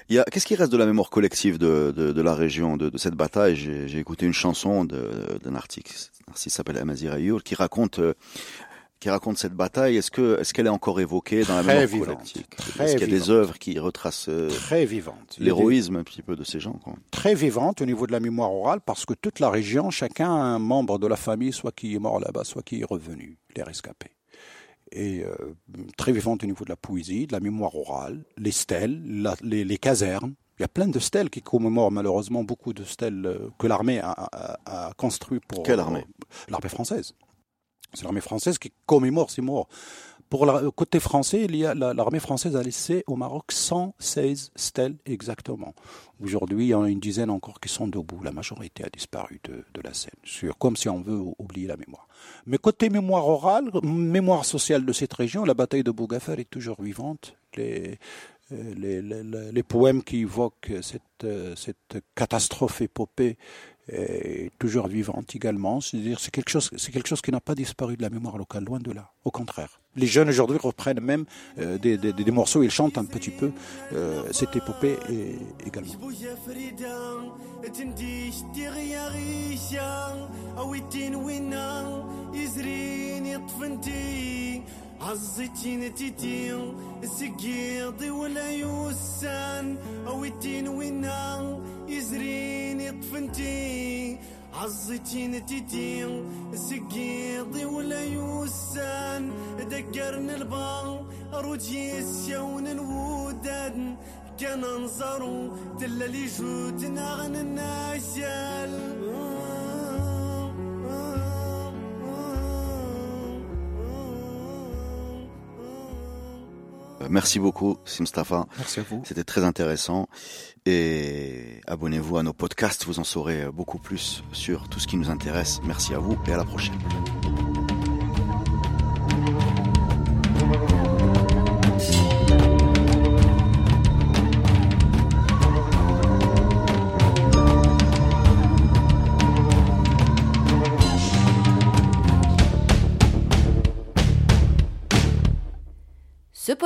Qu'est-ce 0.10 0.46
qui 0.46 0.56
reste 0.56 0.72
de 0.72 0.78
la 0.78 0.88
mémoire 0.88 1.12
collective 1.12 1.60
de, 1.60 1.94
de, 1.96 2.12
de 2.12 2.22
la 2.22 2.34
région, 2.34 2.78
de, 2.78 2.90
de 2.90 2.98
cette 2.98 3.14
bataille? 3.14 3.56
J'ai 3.56 4.00
écouté 4.00 4.26
une 4.26 4.34
chanson 4.34 4.84
d'un 4.84 5.56
article, 5.56 5.94
qui 6.36 6.50
s'appelle 6.50 6.78
Amazir 6.78 7.14
Ayour, 7.14 7.44
qui 7.44 7.54
raconte 7.54 8.00
euh, 8.00 8.14
qui 9.00 9.10
raconte 9.10 9.38
cette 9.38 9.54
bataille. 9.54 9.98
Est-ce 9.98 10.12
que 10.12 10.40
est-ce 10.42 10.54
qu'elle 10.54 10.66
est 10.66 10.70
encore 10.70 11.00
évoquée 11.00 11.44
dans 11.44 11.56
la 11.56 11.64
mémoire 11.64 12.08
collective? 12.08 12.44
Est-ce 12.80 12.94
qu'il 12.98 13.02
y 13.02 13.16
a 13.16 13.20
des 13.20 13.30
œuvres 13.30 13.58
qui 13.58 13.78
retracent 13.78 14.30
euh, 14.30 14.50
très 14.50 14.86
vivante. 14.86 15.38
L'héroïsme 15.40 15.96
un 15.98 16.04
petit 16.04 16.22
peu 16.22 16.36
de 16.36 16.44
ces 16.44 16.60
gens 16.60 16.74
quoi? 16.84 16.96
Très 17.12 17.36
vivante 17.36 17.82
au 17.82 17.86
niveau 17.86 18.08
de 18.08 18.12
la 18.12 18.20
mémoire 18.20 18.52
orale, 18.52 18.82
parce 18.82 19.06
que 19.06 19.14
toute 19.14 19.40
la 19.40 19.50
région, 19.50 19.92
chacun 19.92 20.30
a 20.30 20.40
un 20.40 20.60
membre 20.60 20.98
de 20.98 21.08
la 21.08 21.16
famille, 21.18 21.54
soit 21.54 21.72
qui 21.72 21.96
est 21.96 22.00
mort 22.00 22.20
là-bas, 22.20 22.44
soit 22.44 22.64
qui 22.64 22.82
est 22.82 22.86
revenu, 22.86 23.38
les 23.56 23.64
rescapés 23.64 24.12
et 24.92 25.24
euh, 25.24 25.36
très 25.98 26.12
vivante 26.12 26.44
au 26.44 26.48
niveau 26.48 26.66
de 26.66 26.70
la 26.70 26.76
poésie, 26.76 27.28
de 27.28 27.34
la 27.34 27.40
mémoire 27.40 27.76
orale, 27.76 28.24
les 28.38 28.52
stèles, 28.52 29.02
les, 29.44 29.78
casernes. 29.78 30.34
Il 30.58 30.64
y 30.64 30.66
a 30.66 30.68
plein 30.68 30.88
de 30.88 31.00
stèles 31.00 31.30
qui 31.30 31.42
commémorent 31.42 31.92
malheureusement 31.92 32.44
beaucoup 32.44 32.74
de 32.74 32.84
stèles 32.84 33.26
euh, 33.26 33.50
que 33.58 33.68
l'armée 33.68 34.00
a, 34.00 34.30
a, 34.66 34.94
construit 34.98 35.40
pour 35.40 35.64
quelle 35.64 35.80
armée? 35.80 36.06
L'armée 36.50 36.70
française. 36.70 37.14
C'est 37.94 38.04
l'armée 38.04 38.22
française 38.22 38.58
qui 38.58 38.72
commémore 38.86 39.32
ces 39.32 39.42
morts. 39.42 39.68
Pour 40.30 40.46
le 40.46 40.70
côté 40.70 41.00
français, 41.00 41.48
l'armée 41.48 42.20
française 42.20 42.56
a 42.56 42.62
laissé 42.62 43.04
au 43.08 43.16
Maroc 43.16 43.52
116 43.52 44.52
stèles 44.56 44.96
exactement. 45.08 45.74
Aujourd'hui, 46.24 46.66
il 46.66 46.70
y 46.70 46.74
en 46.76 46.84
a 46.84 46.90
une 46.90 47.00
dizaine 47.00 47.32
encore 47.32 47.60
qui 47.60 47.70
sont 47.70 47.88
debout. 47.88 48.22
La 48.24 48.32
majorité 48.32 48.84
a 48.84 48.90
disparu 48.90 49.40
de, 49.44 49.64
la 49.84 49.94
scène, 49.94 50.14
comme 50.60 50.76
si 50.76 50.88
on 50.88 51.02
veut 51.02 51.20
oublier 51.40 51.66
la 51.66 51.78
mémoire. 51.78 52.08
Mais 52.46 52.60
côté 52.60 52.90
mémoire 52.90 53.28
orale, 53.28 53.72
mémoire 53.82 54.46
sociale 54.46 54.86
de 54.86 54.94
cette 54.94 55.14
région, 55.14 55.46
la 55.46 55.56
bataille 55.56 55.84
de 55.84 55.92
Bougafer 55.92 56.40
est 56.40 56.50
toujours 56.50 56.80
vivante. 56.80 57.36
Les, 57.58 57.98
euh, 58.52 59.52
les, 59.52 59.64
poèmes 59.64 60.04
qui 60.04 60.20
évoquent 60.20 60.74
cette, 60.82 61.02
euh, 61.24 61.56
cette 61.56 62.04
catastrophe 62.14 62.82
épopée 62.82 63.38
est 63.89 64.51
toujours 64.59 64.89
vivante 64.89 65.35
également. 65.35 65.81
C'est-à-dire, 65.81 66.21
c'est 66.21 66.31
quelque 66.31 66.49
chose, 66.51 66.71
c'est 66.77 66.93
quelque 66.93 67.09
chose 67.09 67.21
qui 67.21 67.31
n'a 67.31 67.41
pas 67.41 67.55
disparu 67.55 67.97
de 67.97 68.03
la 68.03 68.11
mémoire 68.11 68.39
locale, 68.39 68.65
loin 68.65 68.79
de 68.79 68.93
là. 68.93 69.11
Au 69.25 69.31
contraire. 69.31 69.81
Les 69.97 70.07
jeunes 70.07 70.29
aujourd'hui 70.29 70.59
reprennent 70.59 71.01
même 71.01 71.25
euh, 71.59 71.79
des, 71.79 71.97
des, 71.97 72.13
des, 72.13 72.31
morceaux, 72.31 72.63
ils 72.63 72.71
chantent 72.71 72.99
un 72.99 73.05
petit 73.05 73.31
peu 73.31 73.53
euh, 73.93 74.23
cette 74.33 74.57
épopée 74.57 74.97
et, 75.09 75.37
également. 75.67 75.93
يزريني 82.35 83.37
عزتين 94.70 95.46
تتير 95.46 96.24
سقيضي 96.54 97.66
ولا 97.66 98.04
يوسان. 98.04 99.32
دقرن 99.72 100.30
البال 100.30 101.06
روجيس 101.34 102.30
يون 102.30 102.68
الوداد. 102.68 103.96
كان 104.40 104.64
انظروا 104.64 105.50
تلالي 105.80 106.26
جوتنا 106.26 106.70
جودنا 106.80 107.02
عن 107.02 107.36
الناس 107.36 108.18
merci 117.10 117.40
beaucoup, 117.40 117.78
Simstafa. 117.86 118.46
Merci 118.58 118.80
à 118.80 118.84
vous. 118.84 119.02
C'était 119.06 119.24
très 119.24 119.44
intéressant. 119.44 120.08
Et 120.66 121.62
abonnez-vous 121.68 122.18
à 122.18 122.24
nos 122.24 122.34
podcasts, 122.34 122.86
vous 122.86 123.00
en 123.00 123.04
saurez 123.04 123.48
beaucoup 123.52 123.80
plus 123.80 124.24
sur 124.32 124.70
tout 124.70 124.80
ce 124.80 124.88
qui 124.88 124.98
nous 124.98 125.10
intéresse. 125.10 125.60
Merci 125.64 125.94
à 125.94 126.00
vous 126.00 126.18
et 126.28 126.34
à 126.34 126.38
la 126.38 126.46
prochaine. 126.46 126.78